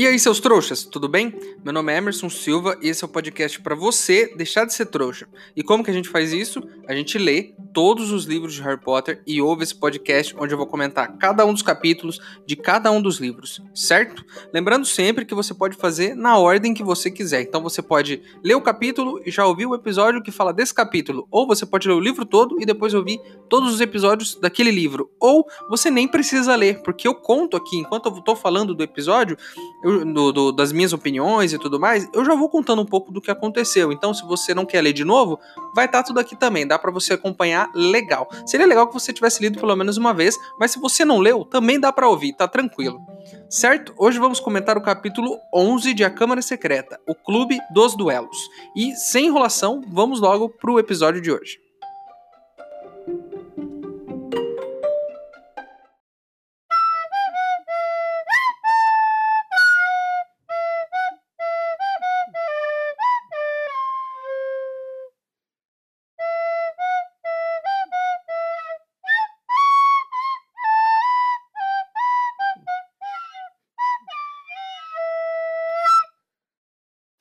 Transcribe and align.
E 0.00 0.06
aí, 0.06 0.18
seus 0.18 0.40
trouxas, 0.40 0.82
tudo 0.82 1.10
bem? 1.10 1.38
Meu 1.62 1.74
nome 1.74 1.92
é 1.92 1.98
Emerson 1.98 2.30
Silva 2.30 2.74
e 2.80 2.88
esse 2.88 3.04
é 3.04 3.06
o 3.06 3.10
podcast 3.10 3.60
para 3.60 3.74
você 3.74 4.34
deixar 4.34 4.64
de 4.64 4.72
ser 4.72 4.86
trouxa. 4.86 5.28
E 5.54 5.62
como 5.62 5.84
que 5.84 5.90
a 5.90 5.92
gente 5.92 6.08
faz 6.08 6.32
isso? 6.32 6.66
A 6.88 6.94
gente 6.94 7.18
lê 7.18 7.52
todos 7.72 8.10
os 8.10 8.24
livros 8.24 8.54
de 8.54 8.62
Harry 8.62 8.80
Potter 8.80 9.22
e 9.26 9.40
ouve 9.40 9.62
esse 9.62 9.74
podcast 9.74 10.34
onde 10.38 10.52
eu 10.54 10.58
vou 10.58 10.66
comentar 10.66 11.16
cada 11.18 11.44
um 11.44 11.52
dos 11.52 11.62
capítulos 11.62 12.20
de 12.46 12.56
cada 12.56 12.90
um 12.90 13.00
dos 13.00 13.18
livros, 13.18 13.62
certo? 13.74 14.24
Lembrando 14.52 14.84
sempre 14.84 15.24
que 15.24 15.34
você 15.34 15.54
pode 15.54 15.76
fazer 15.76 16.14
na 16.14 16.36
ordem 16.38 16.74
que 16.74 16.82
você 16.82 17.10
quiser. 17.10 17.42
Então 17.42 17.62
você 17.62 17.82
pode 17.82 18.22
ler 18.42 18.54
o 18.54 18.60
capítulo 18.60 19.20
e 19.24 19.30
já 19.30 19.46
ouvir 19.46 19.66
o 19.66 19.74
episódio 19.74 20.22
que 20.22 20.30
fala 20.30 20.52
desse 20.52 20.74
capítulo, 20.74 21.26
ou 21.30 21.46
você 21.46 21.64
pode 21.64 21.88
ler 21.88 21.94
o 21.94 22.00
livro 22.00 22.24
todo 22.24 22.60
e 22.60 22.66
depois 22.66 22.94
ouvir 22.94 23.20
todos 23.48 23.74
os 23.74 23.80
episódios 23.80 24.36
daquele 24.36 24.70
livro, 24.70 25.10
ou 25.18 25.46
você 25.68 25.90
nem 25.90 26.06
precisa 26.06 26.54
ler, 26.54 26.82
porque 26.82 27.06
eu 27.06 27.14
conto 27.14 27.56
aqui 27.56 27.76
enquanto 27.76 28.06
eu 28.06 28.20
tô 28.22 28.36
falando 28.36 28.74
do 28.74 28.82
episódio, 28.82 29.36
eu, 29.82 30.04
do, 30.04 30.32
do, 30.32 30.52
das 30.52 30.72
minhas 30.72 30.92
opiniões 30.92 31.52
e 31.52 31.58
tudo 31.58 31.78
mais, 31.78 32.08
eu 32.12 32.24
já 32.24 32.34
vou 32.34 32.48
contando 32.48 32.82
um 32.82 32.86
pouco 32.86 33.12
do 33.12 33.20
que 33.20 33.30
aconteceu. 33.30 33.92
Então, 33.92 34.14
se 34.14 34.24
você 34.24 34.54
não 34.54 34.66
quer 34.66 34.80
ler 34.80 34.92
de 34.92 35.04
novo, 35.04 35.38
vai 35.74 35.86
estar 35.86 35.98
tá 35.98 36.04
tudo 36.04 36.20
aqui 36.20 36.36
também. 36.36 36.66
Dá 36.66 36.78
para 36.78 36.90
você 36.90 37.14
acompanhar 37.14 37.59
legal. 37.74 38.28
Seria 38.46 38.66
legal 38.66 38.86
que 38.86 38.94
você 38.94 39.12
tivesse 39.12 39.42
lido 39.42 39.58
pelo 39.58 39.74
menos 39.74 39.96
uma 39.96 40.14
vez, 40.14 40.36
mas 40.58 40.70
se 40.70 40.78
você 40.78 41.04
não 41.04 41.18
leu, 41.18 41.44
também 41.44 41.80
dá 41.80 41.92
para 41.92 42.08
ouvir, 42.08 42.32
tá 42.34 42.46
tranquilo. 42.46 43.00
Certo? 43.48 43.94
Hoje 43.98 44.18
vamos 44.18 44.38
comentar 44.38 44.78
o 44.78 44.82
capítulo 44.82 45.38
11 45.54 45.92
de 45.94 46.04
A 46.04 46.10
Câmara 46.10 46.40
Secreta, 46.42 47.00
o 47.06 47.14
Clube 47.14 47.58
dos 47.72 47.96
Duelos. 47.96 48.38
E 48.76 48.94
sem 48.94 49.26
enrolação, 49.26 49.82
vamos 49.88 50.20
logo 50.20 50.48
pro 50.48 50.78
episódio 50.78 51.20
de 51.20 51.32
hoje. 51.32 51.69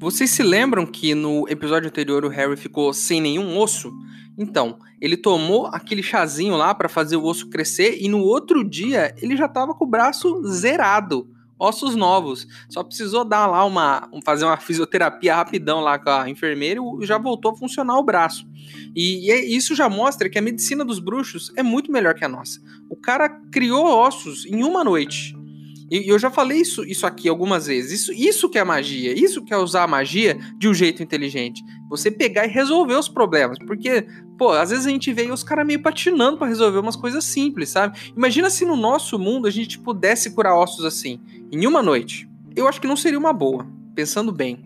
Vocês 0.00 0.30
se 0.30 0.42
lembram 0.42 0.86
que 0.86 1.14
no 1.14 1.46
episódio 1.46 1.86
anterior 1.86 2.24
o 2.24 2.28
Harry 2.30 2.56
ficou 2.56 2.90
sem 2.90 3.20
nenhum 3.20 3.58
osso? 3.58 3.92
Então, 4.38 4.78
ele 4.98 5.14
tomou 5.14 5.66
aquele 5.66 6.02
chazinho 6.02 6.56
lá 6.56 6.74
para 6.74 6.88
fazer 6.88 7.16
o 7.16 7.24
osso 7.24 7.50
crescer 7.50 7.98
e 8.00 8.08
no 8.08 8.20
outro 8.20 8.64
dia 8.64 9.14
ele 9.20 9.36
já 9.36 9.46
tava 9.46 9.74
com 9.74 9.84
o 9.84 9.86
braço 9.86 10.42
zerado, 10.46 11.28
ossos 11.58 11.94
novos. 11.94 12.46
Só 12.70 12.82
precisou 12.82 13.26
dar 13.26 13.46
lá 13.46 13.62
uma 13.66 14.08
fazer 14.24 14.46
uma 14.46 14.56
fisioterapia 14.56 15.36
rapidão 15.36 15.80
lá 15.80 15.98
com 15.98 16.08
a 16.08 16.30
enfermeira 16.30 16.80
e 16.98 17.04
já 17.04 17.18
voltou 17.18 17.52
a 17.52 17.56
funcionar 17.56 17.98
o 17.98 18.02
braço. 18.02 18.48
E, 18.96 19.30
e 19.30 19.54
isso 19.54 19.74
já 19.74 19.90
mostra 19.90 20.30
que 20.30 20.38
a 20.38 20.42
medicina 20.42 20.82
dos 20.82 20.98
bruxos 20.98 21.52
é 21.56 21.62
muito 21.62 21.92
melhor 21.92 22.14
que 22.14 22.24
a 22.24 22.28
nossa. 22.28 22.58
O 22.88 22.96
cara 22.96 23.28
criou 23.52 23.84
ossos 23.84 24.46
em 24.46 24.64
uma 24.64 24.82
noite. 24.82 25.38
E 25.90 26.08
eu 26.08 26.18
já 26.20 26.30
falei 26.30 26.60
isso, 26.60 26.84
isso 26.84 27.04
aqui 27.04 27.28
algumas 27.28 27.66
vezes. 27.66 28.00
Isso, 28.00 28.12
isso 28.12 28.48
que 28.48 28.58
é 28.58 28.62
magia. 28.62 29.12
Isso 29.12 29.42
que 29.42 29.52
é 29.52 29.56
usar 29.56 29.82
a 29.82 29.88
magia 29.88 30.38
de 30.56 30.68
um 30.68 30.74
jeito 30.74 31.02
inteligente. 31.02 31.64
Você 31.88 32.12
pegar 32.12 32.46
e 32.46 32.48
resolver 32.48 32.94
os 32.94 33.08
problemas. 33.08 33.58
Porque, 33.58 34.06
pô, 34.38 34.50
às 34.52 34.70
vezes 34.70 34.86
a 34.86 34.90
gente 34.90 35.12
vê 35.12 35.30
os 35.32 35.42
caras 35.42 35.66
meio 35.66 35.82
patinando 35.82 36.38
para 36.38 36.46
resolver 36.46 36.78
umas 36.78 36.94
coisas 36.94 37.24
simples, 37.24 37.70
sabe? 37.70 37.98
Imagina 38.16 38.48
se 38.48 38.64
no 38.64 38.76
nosso 38.76 39.18
mundo 39.18 39.48
a 39.48 39.50
gente 39.50 39.80
pudesse 39.80 40.30
curar 40.30 40.54
ossos 40.54 40.84
assim, 40.84 41.20
em 41.50 41.66
uma 41.66 41.82
noite. 41.82 42.30
Eu 42.54 42.68
acho 42.68 42.80
que 42.80 42.86
não 42.86 42.96
seria 42.96 43.18
uma 43.18 43.32
boa, 43.32 43.66
pensando 43.92 44.30
bem. 44.30 44.64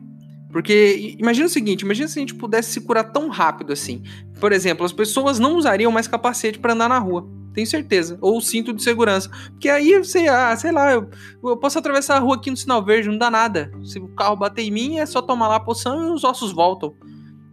Porque 0.52 1.16
imagina 1.18 1.46
o 1.46 1.50
seguinte, 1.50 1.82
imagina 1.82 2.06
se 2.06 2.18
a 2.18 2.20
gente 2.20 2.34
pudesse 2.34 2.70
se 2.70 2.80
curar 2.82 3.04
tão 3.04 3.28
rápido 3.28 3.72
assim. 3.72 4.02
Por 4.38 4.52
exemplo, 4.52 4.84
as 4.84 4.92
pessoas 4.92 5.38
não 5.38 5.56
usariam 5.56 5.90
mais 5.90 6.06
capacete 6.06 6.58
para 6.58 6.74
andar 6.74 6.88
na 6.88 6.98
rua 6.98 7.26
tenho 7.54 7.66
certeza. 7.66 8.19
Ou 8.20 8.41
cinto 8.41 8.72
de 8.72 8.82
segurança. 8.82 9.31
Porque 9.50 9.69
aí 9.69 9.97
você, 9.98 10.26
ah, 10.26 10.54
sei 10.56 10.72
lá, 10.72 10.92
eu, 10.92 11.09
eu, 11.42 11.56
posso 11.56 11.78
atravessar 11.78 12.16
a 12.16 12.19
rua 12.19 12.34
aqui 12.37 12.50
no 12.50 12.56
sinal 12.56 12.84
verde, 12.84 13.09
não 13.09 13.16
dá 13.16 13.31
nada. 13.31 13.70
Se 13.84 13.98
o 13.98 14.09
carro 14.09 14.37
bater 14.37 14.62
em 14.62 14.70
mim, 14.70 14.98
é 14.98 15.06
só 15.06 15.22
tomar 15.22 15.48
lá 15.48 15.56
a 15.56 15.60
poção 15.60 16.06
e 16.06 16.10
os 16.10 16.25
ossos 16.25 16.53
voltam. 16.53 16.94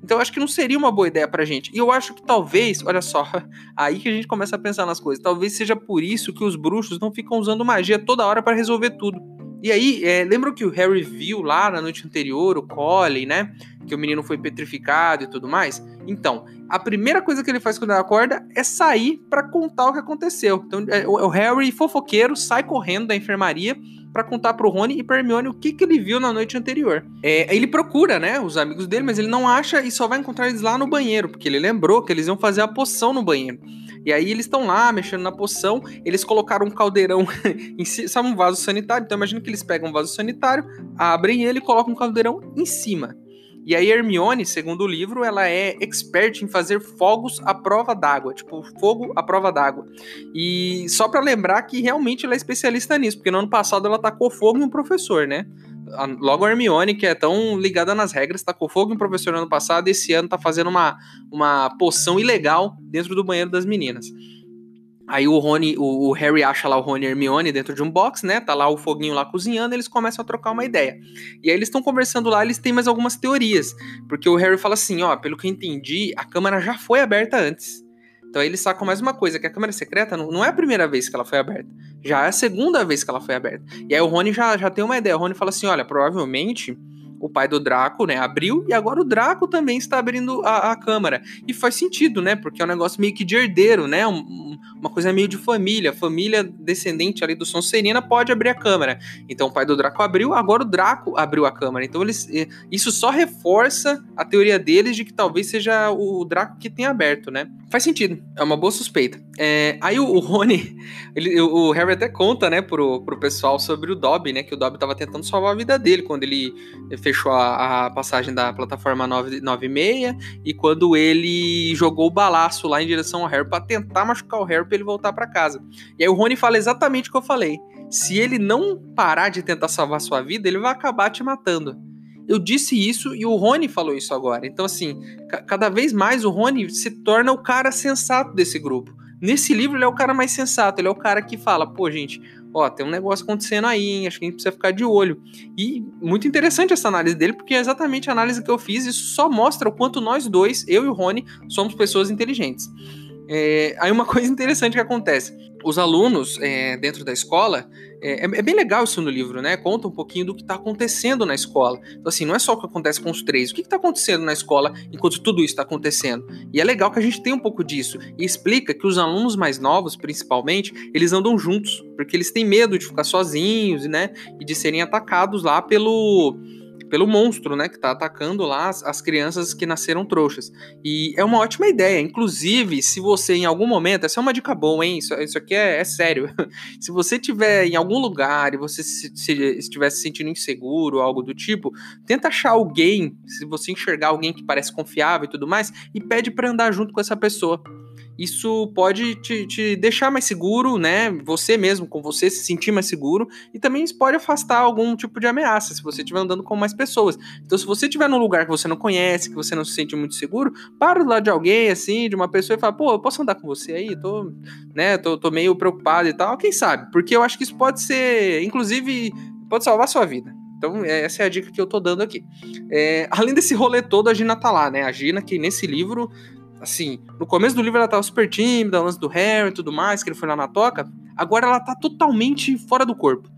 Então 0.04 0.18
eu 0.18 0.22
acho 0.22 0.34
que 0.34 0.40
não 0.40 0.48
seria 0.48 0.78
uma 0.78 0.92
boa 0.92 1.08
ideia 1.08 1.28
pra 1.28 1.46
gente. 1.46 1.72
E 1.74 1.78
eu 1.78 1.92
acho 1.92 2.16
que 2.16 2.24
talvez, 2.24 2.84
olha 2.86 3.02
só, 3.02 3.26
aí 3.78 4.00
que 4.00 4.10
a 4.10 4.12
gente 4.12 4.28
começa 4.28 4.56
a 4.56 4.60
pensar 4.60 4.86
nas 4.86 5.00
coisas. 5.00 5.24
Talvez 5.24 5.54
seja 5.56 5.76
por 5.76 6.04
isso 6.04 6.34
que 6.34 6.44
os 6.44 6.56
bruxos 6.56 7.00
não 7.00 7.14
ficam 7.14 7.38
usando 7.38 7.64
magia 7.64 8.00
toda 8.00 8.26
hora 8.26 8.42
para 8.42 8.56
resolver 8.56 8.92
tudo. 8.92 9.20
E 9.64 9.72
aí, 9.72 10.04
é, 10.04 10.24
lembra 10.24 10.52
que 10.52 10.66
o 10.66 10.72
Harry 10.72 11.04
viu 11.04 11.44
lá 11.44 11.70
na 11.70 11.82
noite 11.82 12.06
anterior, 12.06 12.58
o 12.58 12.68
Colin, 12.68 13.28
né? 13.28 13.54
Que 13.88 13.96
o 13.96 13.98
menino 13.98 14.24
foi 14.24 14.38
petrificado 14.38 15.24
e 15.24 15.28
tudo 15.28 15.48
mais? 15.48 15.84
Então, 16.08 16.46
a 16.70 16.80
primeira 16.80 17.22
coisa 17.22 17.44
que 17.44 17.50
ele 17.50 17.60
faz 17.60 17.78
quando 17.78 17.92
ele 17.92 18.00
acorda 18.00 18.46
é 18.56 18.64
sair 18.64 19.22
para 19.30 19.44
contar 19.44 19.90
o 19.90 19.94
que 19.94 20.00
aconteceu. 20.00 20.64
Então, 20.66 20.86
é, 20.90 21.08
o 21.08 21.28
Harry, 21.28 21.72
fofoqueiro, 21.72 22.36
sai 22.36 22.64
correndo 22.64 23.08
da 23.08 23.16
enfermaria 23.16 23.78
para 24.12 24.24
contar 24.24 24.54
pro 24.54 24.70
Rony 24.70 25.00
e 25.00 25.04
pra 25.04 25.18
Hermione 25.18 25.48
o 25.48 25.54
que, 25.54 25.72
que 25.72 25.84
ele 25.84 26.00
viu 26.00 26.20
na 26.20 26.34
noite 26.34 26.58
anterior. 26.58 27.06
É, 27.24 27.54
ele 27.56 27.66
procura, 27.66 28.20
né, 28.20 28.40
os 28.40 28.58
amigos 28.58 28.88
dele, 28.88 29.04
mas 29.04 29.18
ele 29.18 29.28
não 29.28 29.48
acha 29.48 29.82
e 29.82 29.90
só 29.90 30.08
vai 30.08 30.20
encontrar 30.20 30.50
eles 30.50 30.62
lá 30.62 30.78
no 30.78 30.88
banheiro, 30.88 31.30
porque 31.30 31.48
ele 31.48 31.60
lembrou 31.60 32.02
que 32.04 32.12
eles 32.12 32.28
iam 32.28 32.38
fazer 32.38 32.62
a 32.62 32.68
poção 32.68 33.14
no 33.14 33.24
banheiro. 33.24 33.60
E 34.06 34.12
aí 34.12 34.32
eles 34.32 34.46
estão 34.46 34.66
lá 34.66 34.92
mexendo 34.92 35.22
na 35.22 35.32
poção, 35.32 35.82
eles 36.04 36.24
colocaram 36.24 36.66
um 36.66 36.72
caldeirão 36.72 37.26
em 37.78 37.86
cima, 37.86 38.08
sabe 38.08 38.28
um 38.28 38.36
vaso 38.36 38.62
sanitário? 38.62 39.06
Então 39.06 39.18
imagina 39.18 39.40
que 39.40 39.50
eles 39.50 39.64
pegam 39.64 39.90
um 39.90 39.94
vaso 39.94 40.14
sanitário, 40.14 40.66
abrem 40.98 41.44
ele 41.44 41.60
e 41.60 41.62
colocam 41.62 41.94
um 41.94 41.96
caldeirão 41.96 42.42
em 42.58 42.66
cima. 42.66 43.16
E 43.66 43.76
aí 43.76 43.92
Hermione, 43.92 44.46
segundo 44.46 44.84
o 44.84 44.88
livro, 44.88 45.24
ela 45.24 45.48
é 45.48 45.76
expert 45.80 46.42
em 46.42 46.48
fazer 46.48 46.80
fogos 46.80 47.40
à 47.46 47.54
prova 47.54 47.94
d'água, 47.94 48.34
tipo 48.34 48.64
fogo 48.80 49.14
à 49.16 49.22
prova 49.22 49.52
d'água. 49.52 49.86
E 50.34 50.88
só 50.90 51.08
para 51.08 51.22
lembrar 51.22 51.62
que 51.64 51.82
realmente 51.82 52.26
ela 52.26 52.34
é 52.34 52.38
especialista 52.38 52.98
nisso, 52.98 53.18
porque 53.18 53.32
no 53.32 53.40
ano 53.40 53.50
passado 53.50 53.88
ela 53.88 54.00
tacou 54.00 54.32
fogo 54.32 54.60
em 54.60 54.64
um 54.64 54.70
professor, 54.70 55.28
né? 55.28 55.46
Logo 56.20 56.46
a 56.46 56.50
Hermione, 56.50 56.96
que 56.96 57.06
é 57.06 57.14
tão 57.14 57.60
ligada 57.60 57.94
nas 57.94 58.14
regras, 58.14 58.42
tacou 58.44 58.70
fogo 58.70 58.92
em 58.92 58.96
um 58.96 58.98
professor 58.98 59.34
no 59.34 59.40
ano 59.40 59.50
passado 59.50 59.88
esse 59.90 60.14
ano 60.14 60.30
tá 60.30 60.38
fazendo 60.38 60.70
uma, 60.70 60.98
uma 61.32 61.70
poção 61.78 62.20
ilegal 62.20 62.78
dentro 62.80 63.14
do 63.14 63.24
banheiro 63.24 63.50
das 63.50 63.66
meninas. 63.66 64.06
Aí 65.12 65.28
o 65.28 65.38
Rony, 65.40 65.76
o, 65.78 66.08
o, 66.08 66.14
Harry 66.14 66.42
acha 66.42 66.70
lá 66.70 66.78
o 66.78 66.82
Rony 66.82 67.06
e 67.06 67.10
Hermione 67.10 67.52
dentro 67.52 67.76
de 67.76 67.84
um 67.84 67.92
box, 67.92 68.26
né? 68.26 68.40
Tá 68.40 68.54
lá 68.54 68.70
o 68.70 68.78
foguinho 68.78 69.14
lá 69.14 69.26
cozinhando, 69.26 69.76
eles 69.76 69.86
começam 69.86 70.24
a 70.24 70.26
trocar 70.26 70.52
uma 70.52 70.64
ideia. 70.64 70.98
E 71.44 71.50
aí 71.50 71.56
eles 71.56 71.68
estão 71.68 71.84
conversando 71.84 72.30
lá, 72.30 72.46
eles 72.46 72.58
têm 72.58 72.72
mais 72.72 72.88
algumas 72.88 73.18
teorias, 73.18 73.76
porque 74.08 74.30
o 74.30 74.38
Harry 74.38 74.58
fala 74.58 74.76
assim, 74.76 75.02
ó, 75.02 75.18
pelo 75.18 75.36
que 75.36 75.46
eu 75.46 75.52
entendi, 75.52 76.14
a 76.16 76.24
câmara 76.24 76.62
já 76.62 76.78
foi 76.78 77.02
aberta 77.02 77.38
antes. 77.38 77.84
Então 78.24 78.42
aí 78.42 78.48
eles 78.48 78.62
sacam 78.62 78.88
mais 78.88 79.02
uma 79.02 79.14
coisa, 79.14 79.38
que 79.38 79.46
a 79.46 79.50
câmera 79.50 79.74
secreta 79.74 80.16
não, 80.16 80.32
não 80.32 80.46
é 80.46 80.48
a 80.48 80.54
primeira 80.54 80.88
vez 80.88 81.10
que 81.10 81.16
ela 81.16 81.26
foi 81.26 81.40
aberta, 81.40 81.70
já 82.02 82.24
é 82.24 82.30
a 82.30 82.32
segunda 82.32 82.86
vez 82.86 83.04
que 83.04 83.10
ela 83.10 83.20
foi 83.20 83.36
aberta. 83.36 83.66
E 83.90 83.94
aí 83.94 84.00
o 84.00 84.08
Rony 84.08 84.32
já, 84.32 84.56
já 84.56 84.70
tem 84.70 84.82
uma 84.82 84.98
ideia, 84.98 85.18
o 85.18 85.20
Rony 85.20 85.34
fala 85.34 85.50
assim, 85.50 85.68
olha, 85.68 85.84
provavelmente 85.84 86.78
o 87.22 87.30
pai 87.30 87.48
do 87.48 87.60
Draco, 87.60 88.06
né, 88.06 88.18
abriu 88.18 88.66
e 88.68 88.74
agora 88.74 89.00
o 89.00 89.04
Draco 89.04 89.48
também 89.48 89.78
está 89.78 90.00
abrindo 90.00 90.42
a, 90.44 90.72
a 90.72 90.76
câmara. 90.76 91.22
E 91.48 91.54
faz 91.54 91.76
sentido, 91.76 92.22
né, 92.22 92.36
porque 92.36 92.62
é 92.62 92.66
um 92.66 92.68
negócio 92.68 93.00
meio 93.00 93.14
que 93.14 93.24
de 93.24 93.36
herdeiro, 93.36 93.88
né, 93.88 94.06
um, 94.08 94.58
uma 94.80 94.90
coisa 94.90 95.14
meio 95.14 95.28
de 95.28 95.38
família. 95.38 95.94
Família 95.94 96.44
descendente 96.44 97.24
ali 97.24 97.36
do 97.36 97.46
Sonserina 97.46 98.02
pode 98.02 98.32
abrir 98.32 98.50
a 98.50 98.56
câmara. 98.56 99.00
Então 99.30 99.48
o 99.48 99.52
pai 99.52 99.66
do 99.66 99.78
Draco 99.78 100.02
abriu, 100.02 100.34
agora 100.34 100.64
o 100.64 100.66
Draco 100.66 101.18
abriu 101.18 101.46
a 101.46 101.52
câmara. 101.52 101.86
Então 101.86 102.02
eles, 102.02 102.28
eh, 102.32 102.48
isso 102.72 102.92
só 102.92 103.10
reforça 103.10 104.04
a 104.18 104.26
teoria 104.26 104.58
deles 104.58 104.96
de 104.96 105.06
que 105.06 105.14
talvez 105.14 105.48
seja 105.48 105.92
o 105.92 106.26
Draco 106.26 106.58
que 106.58 106.70
tenha 106.70 106.90
aberto, 106.90 107.30
né? 107.30 107.48
Faz 107.70 107.84
sentido, 107.84 108.22
é 108.38 108.44
uma 108.44 108.58
boa 108.58 108.72
suspeita. 108.72 109.22
É, 109.38 109.78
aí 109.80 110.00
o, 110.00 110.06
o 110.06 110.20
Rony, 110.20 110.76
ele, 111.16 111.40
o 111.40 111.72
Harry 111.72 111.94
até 111.94 112.10
conta, 112.10 112.50
né, 112.50 112.62
pro, 112.62 113.02
pro 113.02 113.20
pessoal 113.20 113.58
sobre 113.60 113.92
o 113.92 113.96
Dobby, 113.96 114.34
né, 114.34 114.44
que 114.44 114.54
o 114.54 114.58
Dobby 114.58 114.78
tava 114.78 114.96
tentando 114.96 115.26
salvar 115.26 115.54
a 115.54 115.56
vida 115.56 115.80
dele 115.80 116.04
quando 116.04 116.24
ele 116.24 116.54
fechou 117.12 117.32
a, 117.32 117.86
a 117.86 117.90
passagem 117.90 118.34
da 118.34 118.54
plataforma 118.54 119.06
996 119.06 120.16
e 120.46 120.54
quando 120.54 120.96
ele 120.96 121.76
jogou 121.76 122.08
o 122.08 122.12
balaço 122.12 122.68
lá 122.68 122.82
em 122.82 122.88
direção 122.88 123.22
ao 123.22 123.28
Harry 123.28 123.48
para 123.48 123.64
tentar 123.64 124.06
machucar 124.06 124.40
o 124.40 124.46
Harry 124.46 124.66
para 124.66 124.76
ele 124.76 124.84
voltar 124.84 125.12
para 125.12 125.28
casa. 125.28 125.62
E 126.00 126.04
aí 126.04 126.10
o 126.10 126.14
Rony 126.14 126.36
fala 126.36 126.58
exatamente 126.58 127.10
o 127.10 127.12
que 127.12 127.18
eu 127.18 127.22
falei. 127.22 127.60
Se 127.90 128.18
ele 128.18 128.40
não 128.40 128.82
parar 128.96 129.30
de 129.30 129.44
tentar 129.44 129.68
salvar 129.68 130.00
sua 130.00 130.22
vida, 130.22 130.48
ele 130.48 130.58
vai 130.58 130.72
acabar 130.72 131.10
te 131.10 131.22
matando. 131.22 131.76
Eu 132.28 132.40
disse 132.40 132.76
isso 132.76 133.14
e 133.14 133.26
o 133.26 133.36
Rony 133.36 133.68
falou 133.68 133.94
isso 133.94 134.14
agora. 134.14 134.48
Então, 134.48 134.64
assim, 134.64 135.02
cada 135.46 135.68
vez 135.68 135.92
mais 135.92 136.24
o 136.24 136.30
Rony 136.30 136.70
se 136.70 136.92
torna 137.04 137.32
o 137.32 137.38
cara 137.38 137.72
sensato 137.72 138.34
desse 138.34 138.58
grupo. 138.58 138.96
Nesse 139.22 139.54
livro, 139.54 139.78
ele 139.78 139.84
é 139.84 139.88
o 139.88 139.94
cara 139.94 140.14
mais 140.14 140.32
sensato, 140.32 140.80
ele 140.80 140.88
é 140.88 140.92
o 140.92 140.96
cara 140.96 141.22
que 141.22 141.38
fala, 141.38 141.68
pô, 141.72 141.92
gente, 141.92 142.20
ó, 142.54 142.70
tem 142.70 142.86
um 142.86 142.90
negócio 142.90 143.24
acontecendo 143.24 143.66
aí, 143.68 143.90
hein? 143.90 144.08
acho 144.08 144.20
que 144.20 144.26
a 144.26 144.28
gente 144.28 144.36
precisa 144.36 144.52
ficar 144.52 144.72
de 144.72 144.84
olho. 144.84 145.22
E 145.58 145.86
muito 146.02 146.28
interessante 146.28 146.74
essa 146.74 146.88
análise 146.88 147.16
dele, 147.16 147.34
porque 147.34 147.54
é 147.54 147.60
exatamente 147.60 148.10
a 148.10 148.12
análise 148.12 148.44
que 148.44 148.52
eu 148.52 148.58
fiz, 148.58 148.86
isso 148.86 149.16
só 149.16 149.30
mostra 149.30 149.70
o 149.70 149.72
quanto 149.72 150.02
nós 150.02 150.28
dois, 150.28 150.66
eu 150.68 150.86
e 150.86 150.88
o 150.88 150.94
Rony, 150.94 151.26
somos 151.48 151.74
pessoas 151.74 152.10
inteligentes. 152.10 152.70
É, 153.34 153.78
aí 153.80 153.90
uma 153.90 154.04
coisa 154.06 154.28
interessante 154.30 154.74
que 154.74 154.80
acontece, 154.80 155.34
os 155.64 155.78
alunos 155.78 156.38
é, 156.42 156.76
dentro 156.76 157.06
da 157.06 157.14
escola, 157.14 157.66
é, 158.04 158.26
é, 158.26 158.42
bem 158.42 158.56
legal 158.56 158.84
isso 158.84 159.02
no 159.02 159.10
livro, 159.10 159.42
né? 159.42 159.56
Conta 159.56 159.88
um 159.88 159.92
pouquinho 159.92 160.26
do 160.26 160.36
que 160.36 160.42
está 160.42 160.56
acontecendo 160.56 161.26
na 161.26 161.36
escola. 161.36 161.80
Então, 161.92 162.08
assim, 162.08 162.26
não 162.26 162.36
é 162.36 162.40
só 162.40 162.54
o 162.54 162.60
que 162.60 162.66
acontece 162.66 163.00
com 163.00 163.12
os 163.12 163.22
três. 163.22 163.52
O 163.52 163.54
que 163.54 163.62
está 163.62 163.76
acontecendo 163.76 164.26
na 164.26 164.34
escola 164.34 164.74
enquanto 164.92 165.22
tudo 165.22 165.40
isso 165.40 165.54
está 165.54 165.62
acontecendo? 165.62 166.26
E 166.52 166.60
é 166.60 166.64
legal 166.64 166.92
que 166.92 166.98
a 166.98 167.02
gente 167.02 167.22
tenha 167.22 167.36
um 167.36 167.40
pouco 167.40 167.64
disso. 167.64 168.00
E 168.18 168.26
explica 168.26 168.74
que 168.74 168.88
os 168.88 168.98
alunos 168.98 169.36
mais 169.36 169.60
novos, 169.60 169.96
principalmente, 169.96 170.74
eles 170.94 171.14
andam 171.14 171.38
juntos, 171.38 171.84
porque 171.96 172.18
eles 172.18 172.32
têm 172.32 172.44
medo 172.44 172.78
de 172.78 172.86
ficar 172.88 173.04
sozinhos, 173.04 173.86
né? 173.86 174.10
E 174.40 174.44
de 174.44 174.56
serem 174.56 174.82
atacados 174.82 175.44
lá 175.44 175.62
pelo 175.62 176.36
pelo 176.92 177.08
monstro, 177.08 177.56
né, 177.56 177.70
que 177.70 177.80
tá 177.80 177.92
atacando 177.92 178.44
lá 178.44 178.68
as, 178.68 178.84
as, 178.84 179.02
crianças 179.02 179.54
que 179.54 179.66
nasceram 179.66 180.06
trouxas. 180.06 180.52
E 180.84 181.14
é 181.18 181.24
uma 181.24 181.40
ótima 181.40 181.66
ideia. 181.68 182.02
Inclusive, 182.02 182.84
se 182.84 183.00
você 183.00 183.34
em 183.34 183.46
algum 183.46 183.66
momento, 183.66 184.06
essa 184.06 184.20
é 184.20 184.22
uma 184.22 184.34
dica 184.34 184.54
boa, 184.54 184.86
hein? 184.86 184.98
Isso, 184.98 185.14
isso 185.16 185.38
aqui 185.38 185.56
é, 185.56 185.80
é 185.80 185.84
sério. 185.86 186.30
se 186.82 186.92
você 186.92 187.18
tiver 187.18 187.66
em 187.66 187.78
algum 187.78 187.98
lugar 187.98 188.54
e 188.54 188.58
você 188.58 188.84
se, 188.84 189.10
se, 189.16 189.32
estiver 189.32 189.90
se 189.90 190.02
sentindo 190.02 190.30
inseguro, 190.30 191.00
algo 191.00 191.24
do 191.24 191.34
tipo, 191.34 191.72
tenta 192.06 192.28
achar 192.28 192.52
alguém, 192.52 193.18
se 193.26 193.46
você 193.46 193.72
enxergar 193.72 194.10
alguém 194.10 194.34
que 194.34 194.44
parece 194.44 194.76
confiável 194.76 195.26
e 195.26 195.32
tudo 195.32 195.48
mais, 195.48 195.72
e 195.96 196.02
pede 196.02 196.30
para 196.30 196.50
andar 196.50 196.74
junto 196.74 196.94
com 196.94 197.00
essa 197.00 197.16
pessoa 197.16 197.64
isso 198.22 198.68
pode 198.76 199.16
te, 199.16 199.48
te, 199.48 199.76
deixar 199.76 200.12
mais 200.12 200.26
seguro, 200.26 200.78
né? 200.78 201.10
Você 201.26 201.58
mesmo, 201.58 201.88
com 201.88 202.04
você, 202.04 202.30
se 202.30 202.44
sentir 202.44 202.72
mais 202.72 202.86
seguro. 202.86 203.28
E 203.52 203.60
também 203.60 203.84
isso 203.84 203.98
pode 203.98 204.16
afastar 204.16 204.60
algum 204.60 204.96
tipo 204.96 205.20
de 205.20 205.26
ameaça 205.26 205.74
se 205.74 205.82
você 205.82 206.04
estiver 206.04 206.20
andando 206.20 206.44
com 206.44 206.56
mais 206.56 206.72
pessoas. 206.72 207.18
Então, 207.44 207.58
se 207.58 207.66
você 207.66 207.88
estiver 207.88 208.08
num 208.08 208.20
lugar 208.20 208.46
que 208.46 208.52
você 208.52 208.68
não 208.68 208.76
conhece, 208.76 209.30
que 209.30 209.36
você 209.36 209.56
não 209.56 209.66
se 209.66 209.74
sente 209.74 209.96
muito 209.96 210.14
seguro, 210.14 210.54
para 210.78 211.04
do 211.04 211.10
lado 211.10 211.24
de 211.24 211.32
alguém, 211.32 211.70
assim, 211.70 212.08
de 212.08 212.16
uma 212.16 212.30
pessoa 212.30 212.56
e 212.56 212.60
fala, 212.60 212.74
pô, 212.74 212.92
eu 212.92 213.00
posso 213.00 213.24
andar 213.24 213.34
com 213.34 213.48
você 213.48 213.74
aí? 213.74 214.00
Tô, 214.00 214.32
né, 214.76 215.00
tô, 215.00 215.18
tô 215.18 215.32
meio 215.32 215.56
preocupado 215.56 216.08
e 216.08 216.14
tal. 216.14 216.38
Quem 216.38 216.52
sabe? 216.52 216.92
Porque 216.92 217.16
eu 217.16 217.24
acho 217.24 217.40
que 217.40 217.44
isso 217.44 217.56
pode 217.56 217.82
ser, 217.82 218.44
inclusive, 218.44 219.12
pode 219.50 219.64
salvar 219.64 219.86
a 219.86 219.88
sua 219.88 220.06
vida. 220.06 220.32
Então, 220.58 220.86
é, 220.86 221.06
essa 221.06 221.24
é 221.24 221.26
a 221.26 221.30
dica 221.30 221.52
que 221.52 221.60
eu 221.60 221.66
tô 221.66 221.80
dando 221.80 222.04
aqui. 222.04 222.24
É, 222.70 223.08
além 223.12 223.34
desse 223.34 223.56
rolê 223.56 223.82
todo, 223.82 224.10
a 224.10 224.14
Gina 224.14 224.36
tá 224.36 224.52
lá, 224.52 224.70
né? 224.70 224.84
A 224.84 224.92
Gina, 224.92 225.24
que 225.24 225.40
nesse 225.40 225.66
livro 225.66 226.12
assim, 226.62 227.00
no 227.20 227.26
começo 227.26 227.56
do 227.56 227.62
livro 227.62 227.80
ela 227.80 227.88
tava 227.88 228.04
super 228.04 228.30
tímida, 228.30 228.82
lance 228.82 229.00
do 229.00 229.08
Harry 229.08 229.50
e 229.50 229.54
tudo 229.54 229.72
mais, 229.72 230.04
que 230.04 230.10
ele 230.10 230.18
foi 230.18 230.30
lá 230.30 230.36
na 230.36 230.48
toca. 230.48 230.88
Agora 231.18 231.48
ela 231.48 231.60
tá 231.60 231.76
totalmente 231.76 232.58
fora 232.58 232.86
do 232.86 232.96
corpo. 232.96 233.30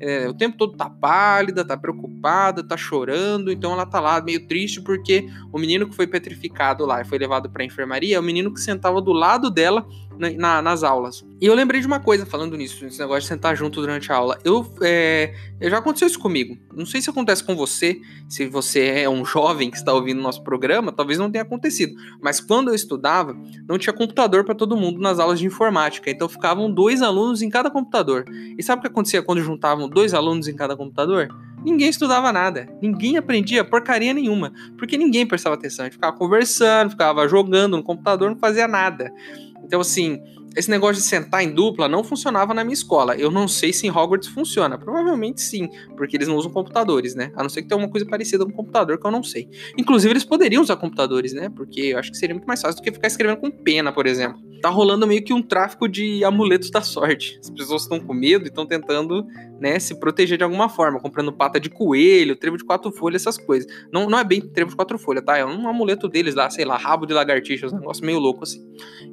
É, 0.00 0.28
o 0.28 0.34
tempo 0.34 0.56
todo 0.56 0.76
tá 0.76 0.90
pálida, 0.90 1.64
tá 1.64 1.76
preocupada, 1.76 2.66
tá 2.66 2.76
chorando, 2.76 3.52
então 3.52 3.72
ela 3.72 3.86
tá 3.86 4.00
lá 4.00 4.20
meio 4.20 4.48
triste 4.48 4.80
porque 4.80 5.28
o 5.52 5.58
menino 5.60 5.88
que 5.88 5.94
foi 5.94 6.08
petrificado 6.08 6.84
lá 6.84 7.00
e 7.00 7.04
foi 7.04 7.18
levado 7.18 7.48
pra 7.48 7.64
enfermaria 7.64 8.16
é 8.16 8.18
o 8.18 8.22
menino 8.22 8.52
que 8.52 8.58
sentava 8.58 9.00
do 9.00 9.12
lado 9.12 9.48
dela 9.48 9.86
na, 10.22 10.30
na, 10.30 10.62
nas 10.62 10.84
aulas. 10.84 11.24
E 11.40 11.46
eu 11.46 11.54
lembrei 11.54 11.80
de 11.80 11.86
uma 11.86 11.98
coisa 11.98 12.24
falando 12.24 12.56
nisso, 12.56 12.86
esse 12.86 12.98
negócio 13.00 13.22
de 13.22 13.26
sentar 13.26 13.56
junto 13.56 13.80
durante 13.80 14.12
a 14.12 14.16
aula. 14.16 14.38
Eu, 14.44 14.72
é, 14.80 15.34
já 15.60 15.78
aconteceu 15.78 16.06
isso 16.06 16.18
comigo. 16.18 16.56
Não 16.72 16.86
sei 16.86 17.02
se 17.02 17.10
acontece 17.10 17.42
com 17.42 17.56
você, 17.56 18.00
se 18.28 18.46
você 18.46 18.86
é 19.02 19.10
um 19.10 19.24
jovem 19.24 19.70
que 19.70 19.76
está 19.76 19.92
ouvindo 19.92 20.22
nosso 20.22 20.42
programa, 20.44 20.92
talvez 20.92 21.18
não 21.18 21.30
tenha 21.30 21.42
acontecido. 21.42 21.94
Mas 22.20 22.40
quando 22.40 22.68
eu 22.68 22.74
estudava, 22.74 23.36
não 23.68 23.76
tinha 23.76 23.92
computador 23.92 24.44
para 24.44 24.54
todo 24.54 24.76
mundo 24.76 25.00
nas 25.00 25.18
aulas 25.18 25.40
de 25.40 25.46
informática. 25.46 26.10
Então 26.10 26.28
ficavam 26.28 26.72
dois 26.72 27.02
alunos 27.02 27.42
em 27.42 27.50
cada 27.50 27.70
computador. 27.70 28.24
E 28.56 28.62
sabe 28.62 28.78
o 28.78 28.82
que 28.82 28.88
acontecia 28.88 29.22
quando 29.22 29.42
juntavam 29.42 29.88
dois 29.88 30.14
alunos 30.14 30.46
em 30.46 30.54
cada 30.54 30.76
computador? 30.76 31.28
ninguém 31.64 31.88
estudava 31.88 32.32
nada, 32.32 32.68
ninguém 32.80 33.16
aprendia 33.16 33.64
porcaria 33.64 34.12
nenhuma, 34.12 34.52
porque 34.76 34.98
ninguém 34.98 35.26
prestava 35.26 35.54
atenção, 35.54 35.84
a 35.84 35.86
gente 35.86 35.94
ficava 35.94 36.16
conversando, 36.16 36.90
ficava 36.90 37.26
jogando 37.28 37.76
no 37.76 37.82
computador, 37.82 38.30
não 38.30 38.36
fazia 38.36 38.66
nada. 38.66 39.12
Então, 39.72 39.80
assim, 39.80 40.22
esse 40.56 40.70
negócio 40.70 41.02
de 41.02 41.08
sentar 41.08 41.42
em 41.42 41.50
dupla 41.50 41.88
não 41.88 42.04
funcionava 42.04 42.52
na 42.52 42.62
minha 42.64 42.74
escola. 42.74 43.16
Eu 43.16 43.30
não 43.30 43.48
sei 43.48 43.72
se 43.72 43.86
em 43.86 43.90
Hogwarts 43.90 44.28
funciona. 44.28 44.78
Provavelmente 44.78 45.40
sim, 45.40 45.68
porque 45.96 46.16
eles 46.16 46.28
não 46.28 46.36
usam 46.36 46.52
computadores, 46.52 47.14
né? 47.14 47.32
A 47.34 47.42
não 47.42 47.48
ser 47.48 47.62
que 47.62 47.68
tenha 47.68 47.78
uma 47.78 47.88
coisa 47.88 48.06
parecida 48.06 48.44
com 48.44 48.52
computador 48.52 48.98
que 48.98 49.06
eu 49.06 49.10
não 49.10 49.22
sei. 49.22 49.48
Inclusive, 49.78 50.12
eles 50.12 50.24
poderiam 50.24 50.62
usar 50.62 50.76
computadores, 50.76 51.32
né? 51.32 51.48
Porque 51.48 51.80
eu 51.80 51.98
acho 51.98 52.10
que 52.10 52.16
seria 52.16 52.34
muito 52.34 52.46
mais 52.46 52.60
fácil 52.60 52.80
do 52.80 52.84
que 52.84 52.92
ficar 52.92 53.08
escrevendo 53.08 53.38
com 53.38 53.50
pena, 53.50 53.92
por 53.92 54.06
exemplo. 54.06 54.40
Tá 54.60 54.68
rolando 54.68 55.06
meio 55.06 55.24
que 55.24 55.32
um 55.32 55.42
tráfico 55.42 55.88
de 55.88 56.24
amuletos 56.24 56.70
da 56.70 56.82
sorte. 56.82 57.38
As 57.42 57.50
pessoas 57.50 57.82
estão 57.82 57.98
com 57.98 58.14
medo 58.14 58.44
e 58.44 58.48
estão 58.48 58.64
tentando, 58.64 59.26
né, 59.60 59.78
se 59.78 59.98
proteger 59.98 60.38
de 60.38 60.44
alguma 60.44 60.68
forma, 60.68 61.00
comprando 61.00 61.32
pata 61.32 61.58
de 61.58 61.68
coelho, 61.68 62.36
trevo 62.36 62.56
de 62.56 62.64
quatro 62.64 62.92
folhas, 62.92 63.22
essas 63.22 63.38
coisas. 63.38 63.70
Não, 63.92 64.08
não 64.08 64.18
é 64.18 64.24
bem 64.24 64.40
trevo 64.40 64.70
de 64.70 64.76
quatro 64.76 64.98
folhas, 64.98 65.24
tá? 65.24 65.36
É 65.36 65.44
um 65.44 65.68
amuleto 65.68 66.08
deles 66.08 66.36
lá, 66.36 66.48
sei 66.48 66.64
lá, 66.64 66.76
rabo 66.76 67.06
de 67.06 67.12
lagartixa, 67.12 67.66
um 67.66 67.78
negócio 67.78 68.04
meio 68.04 68.20
louco 68.20 68.44
assim. 68.44 68.64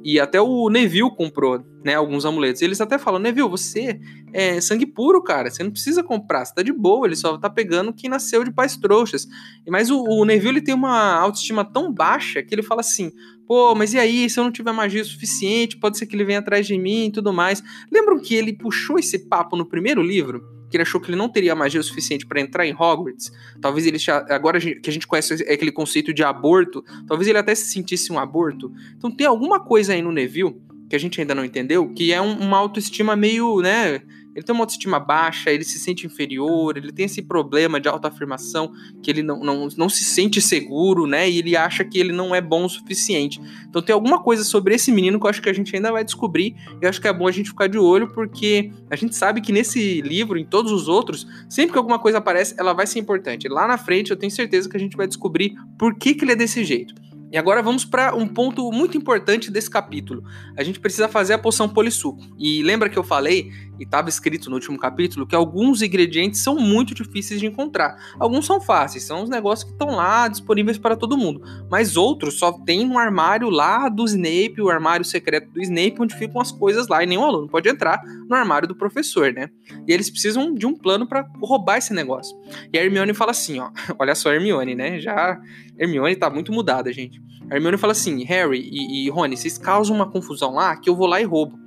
E 0.04 0.20
até 0.20 0.40
o 0.40 0.68
Neville 0.70 1.10
comprou, 1.30 1.64
né, 1.84 1.94
alguns 1.94 2.24
amuletos. 2.26 2.60
Eles 2.60 2.80
até 2.80 2.98
falam, 2.98 3.20
Neville, 3.20 3.48
você 3.48 3.98
é 4.32 4.60
sangue 4.60 4.84
puro, 4.84 5.22
cara. 5.22 5.50
Você 5.50 5.62
não 5.62 5.70
precisa 5.70 6.02
comprar, 6.02 6.44
você 6.44 6.54
tá 6.54 6.62
de 6.62 6.72
boa. 6.72 7.06
Ele 7.06 7.16
só 7.16 7.38
tá 7.38 7.48
pegando 7.48 7.92
quem 7.92 8.10
nasceu 8.10 8.44
de 8.44 8.52
pais 8.52 8.76
trouxas. 8.76 9.26
Mas 9.68 9.90
o, 9.90 10.02
o 10.02 10.24
Neville 10.24 10.50
ele 10.50 10.60
tem 10.60 10.74
uma 10.74 11.14
autoestima 11.14 11.64
tão 11.64 11.92
baixa 11.92 12.42
que 12.42 12.54
ele 12.54 12.62
fala 12.62 12.80
assim: 12.80 13.12
pô, 13.46 13.74
mas 13.74 13.94
e 13.94 13.98
aí, 13.98 14.28
se 14.28 14.38
eu 14.38 14.44
não 14.44 14.52
tiver 14.52 14.72
magia 14.72 15.02
suficiente, 15.04 15.76
pode 15.76 15.96
ser 15.96 16.06
que 16.06 16.16
ele 16.16 16.24
venha 16.24 16.40
atrás 16.40 16.66
de 16.66 16.76
mim 16.76 17.06
e 17.06 17.12
tudo 17.12 17.32
mais. 17.32 17.62
Lembram 17.90 18.18
que 18.18 18.34
ele 18.34 18.52
puxou 18.52 18.98
esse 18.98 19.18
papo 19.26 19.56
no 19.56 19.64
primeiro 19.64 20.02
livro? 20.02 20.42
Que 20.68 20.76
ele 20.76 20.82
achou 20.82 21.00
que 21.00 21.10
ele 21.10 21.16
não 21.16 21.28
teria 21.28 21.52
magia 21.52 21.82
suficiente 21.82 22.24
para 22.24 22.40
entrar 22.40 22.64
em 22.64 22.72
Hogwarts. 22.72 23.32
Talvez 23.60 23.86
ele 23.86 23.98
agora 24.28 24.60
que 24.60 24.88
a 24.88 24.92
gente 24.92 25.04
conhece 25.04 25.34
aquele 25.52 25.72
conceito 25.72 26.14
de 26.14 26.22
aborto, 26.22 26.84
talvez 27.08 27.26
ele 27.26 27.38
até 27.38 27.52
se 27.56 27.72
sentisse 27.72 28.12
um 28.12 28.20
aborto. 28.20 28.72
Então 28.96 29.10
tem 29.10 29.26
alguma 29.26 29.58
coisa 29.58 29.94
aí 29.94 30.00
no 30.00 30.12
Neville 30.12 30.54
que 30.90 30.96
a 30.96 30.98
gente 30.98 31.20
ainda 31.20 31.36
não 31.36 31.44
entendeu, 31.44 31.88
que 31.94 32.12
é 32.12 32.20
um, 32.20 32.36
uma 32.40 32.58
autoestima 32.58 33.14
meio, 33.14 33.60
né? 33.60 34.02
Ele 34.34 34.44
tem 34.44 34.52
uma 34.52 34.62
autoestima 34.62 34.98
baixa, 34.98 35.50
ele 35.50 35.64
se 35.64 35.78
sente 35.78 36.06
inferior, 36.06 36.76
ele 36.76 36.92
tem 36.92 37.06
esse 37.06 37.22
problema 37.22 37.80
de 37.80 37.88
autoafirmação, 37.88 38.72
que 39.02 39.10
ele 39.10 39.22
não, 39.22 39.40
não, 39.40 39.68
não 39.76 39.88
se 39.88 40.04
sente 40.04 40.40
seguro, 40.40 41.06
né? 41.06 41.30
E 41.30 41.38
ele 41.38 41.56
acha 41.56 41.84
que 41.84 41.98
ele 41.98 42.12
não 42.12 42.34
é 42.34 42.40
bom 42.40 42.64
o 42.64 42.68
suficiente. 42.68 43.40
Então 43.68 43.80
tem 43.80 43.92
alguma 43.92 44.20
coisa 44.20 44.42
sobre 44.42 44.74
esse 44.74 44.90
menino 44.90 45.18
que 45.18 45.26
eu 45.26 45.30
acho 45.30 45.42
que 45.42 45.48
a 45.48 45.52
gente 45.52 45.74
ainda 45.74 45.92
vai 45.92 46.04
descobrir. 46.04 46.56
E 46.80 46.84
eu 46.84 46.88
acho 46.88 47.00
que 47.00 47.06
é 47.08 47.12
bom 47.12 47.28
a 47.28 47.32
gente 47.32 47.50
ficar 47.50 47.68
de 47.68 47.78
olho, 47.78 48.12
porque 48.12 48.72
a 48.90 48.96
gente 48.96 49.14
sabe 49.14 49.40
que 49.40 49.52
nesse 49.52 50.00
livro, 50.00 50.38
em 50.38 50.44
todos 50.44 50.72
os 50.72 50.88
outros, 50.88 51.26
sempre 51.48 51.72
que 51.72 51.78
alguma 51.78 52.00
coisa 52.00 52.18
aparece, 52.18 52.54
ela 52.58 52.72
vai 52.72 52.86
ser 52.86 52.98
importante. 52.98 53.48
Lá 53.48 53.68
na 53.68 53.78
frente 53.78 54.10
eu 54.10 54.16
tenho 54.16 54.30
certeza 54.30 54.68
que 54.68 54.76
a 54.76 54.80
gente 54.80 54.96
vai 54.96 55.06
descobrir 55.06 55.54
por 55.78 55.94
que, 55.96 56.14
que 56.14 56.24
ele 56.24 56.32
é 56.32 56.36
desse 56.36 56.64
jeito. 56.64 56.94
E 57.30 57.38
agora 57.38 57.62
vamos 57.62 57.84
para 57.84 58.14
um 58.14 58.26
ponto 58.26 58.70
muito 58.72 58.96
importante 58.96 59.50
desse 59.50 59.70
capítulo. 59.70 60.24
A 60.56 60.64
gente 60.64 60.80
precisa 60.80 61.08
fazer 61.08 61.34
a 61.34 61.38
poção 61.38 61.68
polissuco. 61.68 62.20
E 62.36 62.62
lembra 62.62 62.88
que 62.88 62.98
eu 62.98 63.04
falei, 63.04 63.52
e 63.78 63.84
estava 63.84 64.08
escrito 64.08 64.50
no 64.50 64.56
último 64.56 64.76
capítulo, 64.76 65.26
que 65.26 65.34
alguns 65.34 65.80
ingredientes 65.80 66.40
são 66.40 66.56
muito 66.56 66.94
difíceis 66.94 67.40
de 67.40 67.46
encontrar. 67.46 67.96
Alguns 68.18 68.44
são 68.46 68.60
fáceis, 68.60 69.04
são 69.04 69.22
os 69.22 69.30
negócios 69.30 69.64
que 69.64 69.72
estão 69.72 69.94
lá 69.94 70.28
disponíveis 70.28 70.76
para 70.76 70.96
todo 70.96 71.16
mundo. 71.16 71.40
Mas 71.70 71.96
outros 71.96 72.38
só 72.38 72.52
tem 72.52 72.84
no 72.84 72.98
armário 72.98 73.48
lá 73.48 73.88
do 73.88 74.04
Snape, 74.04 74.60
o 74.60 74.68
armário 74.68 75.04
secreto 75.04 75.50
do 75.50 75.62
Snape, 75.62 75.96
onde 76.00 76.16
ficam 76.16 76.40
as 76.40 76.50
coisas 76.50 76.88
lá 76.88 77.02
e 77.02 77.06
nenhum 77.06 77.24
aluno 77.24 77.48
pode 77.48 77.68
entrar 77.68 78.02
no 78.28 78.34
armário 78.34 78.68
do 78.68 78.74
professor, 78.74 79.32
né? 79.32 79.48
E 79.86 79.92
eles 79.92 80.10
precisam 80.10 80.52
de 80.52 80.66
um 80.66 80.76
plano 80.76 81.06
para 81.06 81.26
roubar 81.40 81.78
esse 81.78 81.94
negócio. 81.94 82.36
E 82.72 82.78
a 82.78 82.84
Hermione 82.84 83.14
fala 83.14 83.30
assim, 83.30 83.60
ó, 83.60 83.70
olha 83.98 84.14
só 84.14 84.30
a 84.30 84.34
Hermione, 84.34 84.74
né? 84.74 85.00
Já 85.00 85.40
Hermione 85.80 86.14
tá 86.14 86.28
muito 86.28 86.52
mudada, 86.52 86.92
gente. 86.92 87.20
A 87.50 87.54
Hermione 87.54 87.78
fala 87.78 87.92
assim: 87.92 88.22
Harry 88.24 88.68
e, 88.70 89.06
e 89.06 89.10
Rony, 89.10 89.36
vocês 89.36 89.56
causam 89.56 89.96
uma 89.96 90.10
confusão 90.10 90.54
lá 90.54 90.76
que 90.76 90.90
eu 90.90 90.94
vou 90.94 91.06
lá 91.06 91.20
e 91.20 91.24
roubo. 91.24 91.58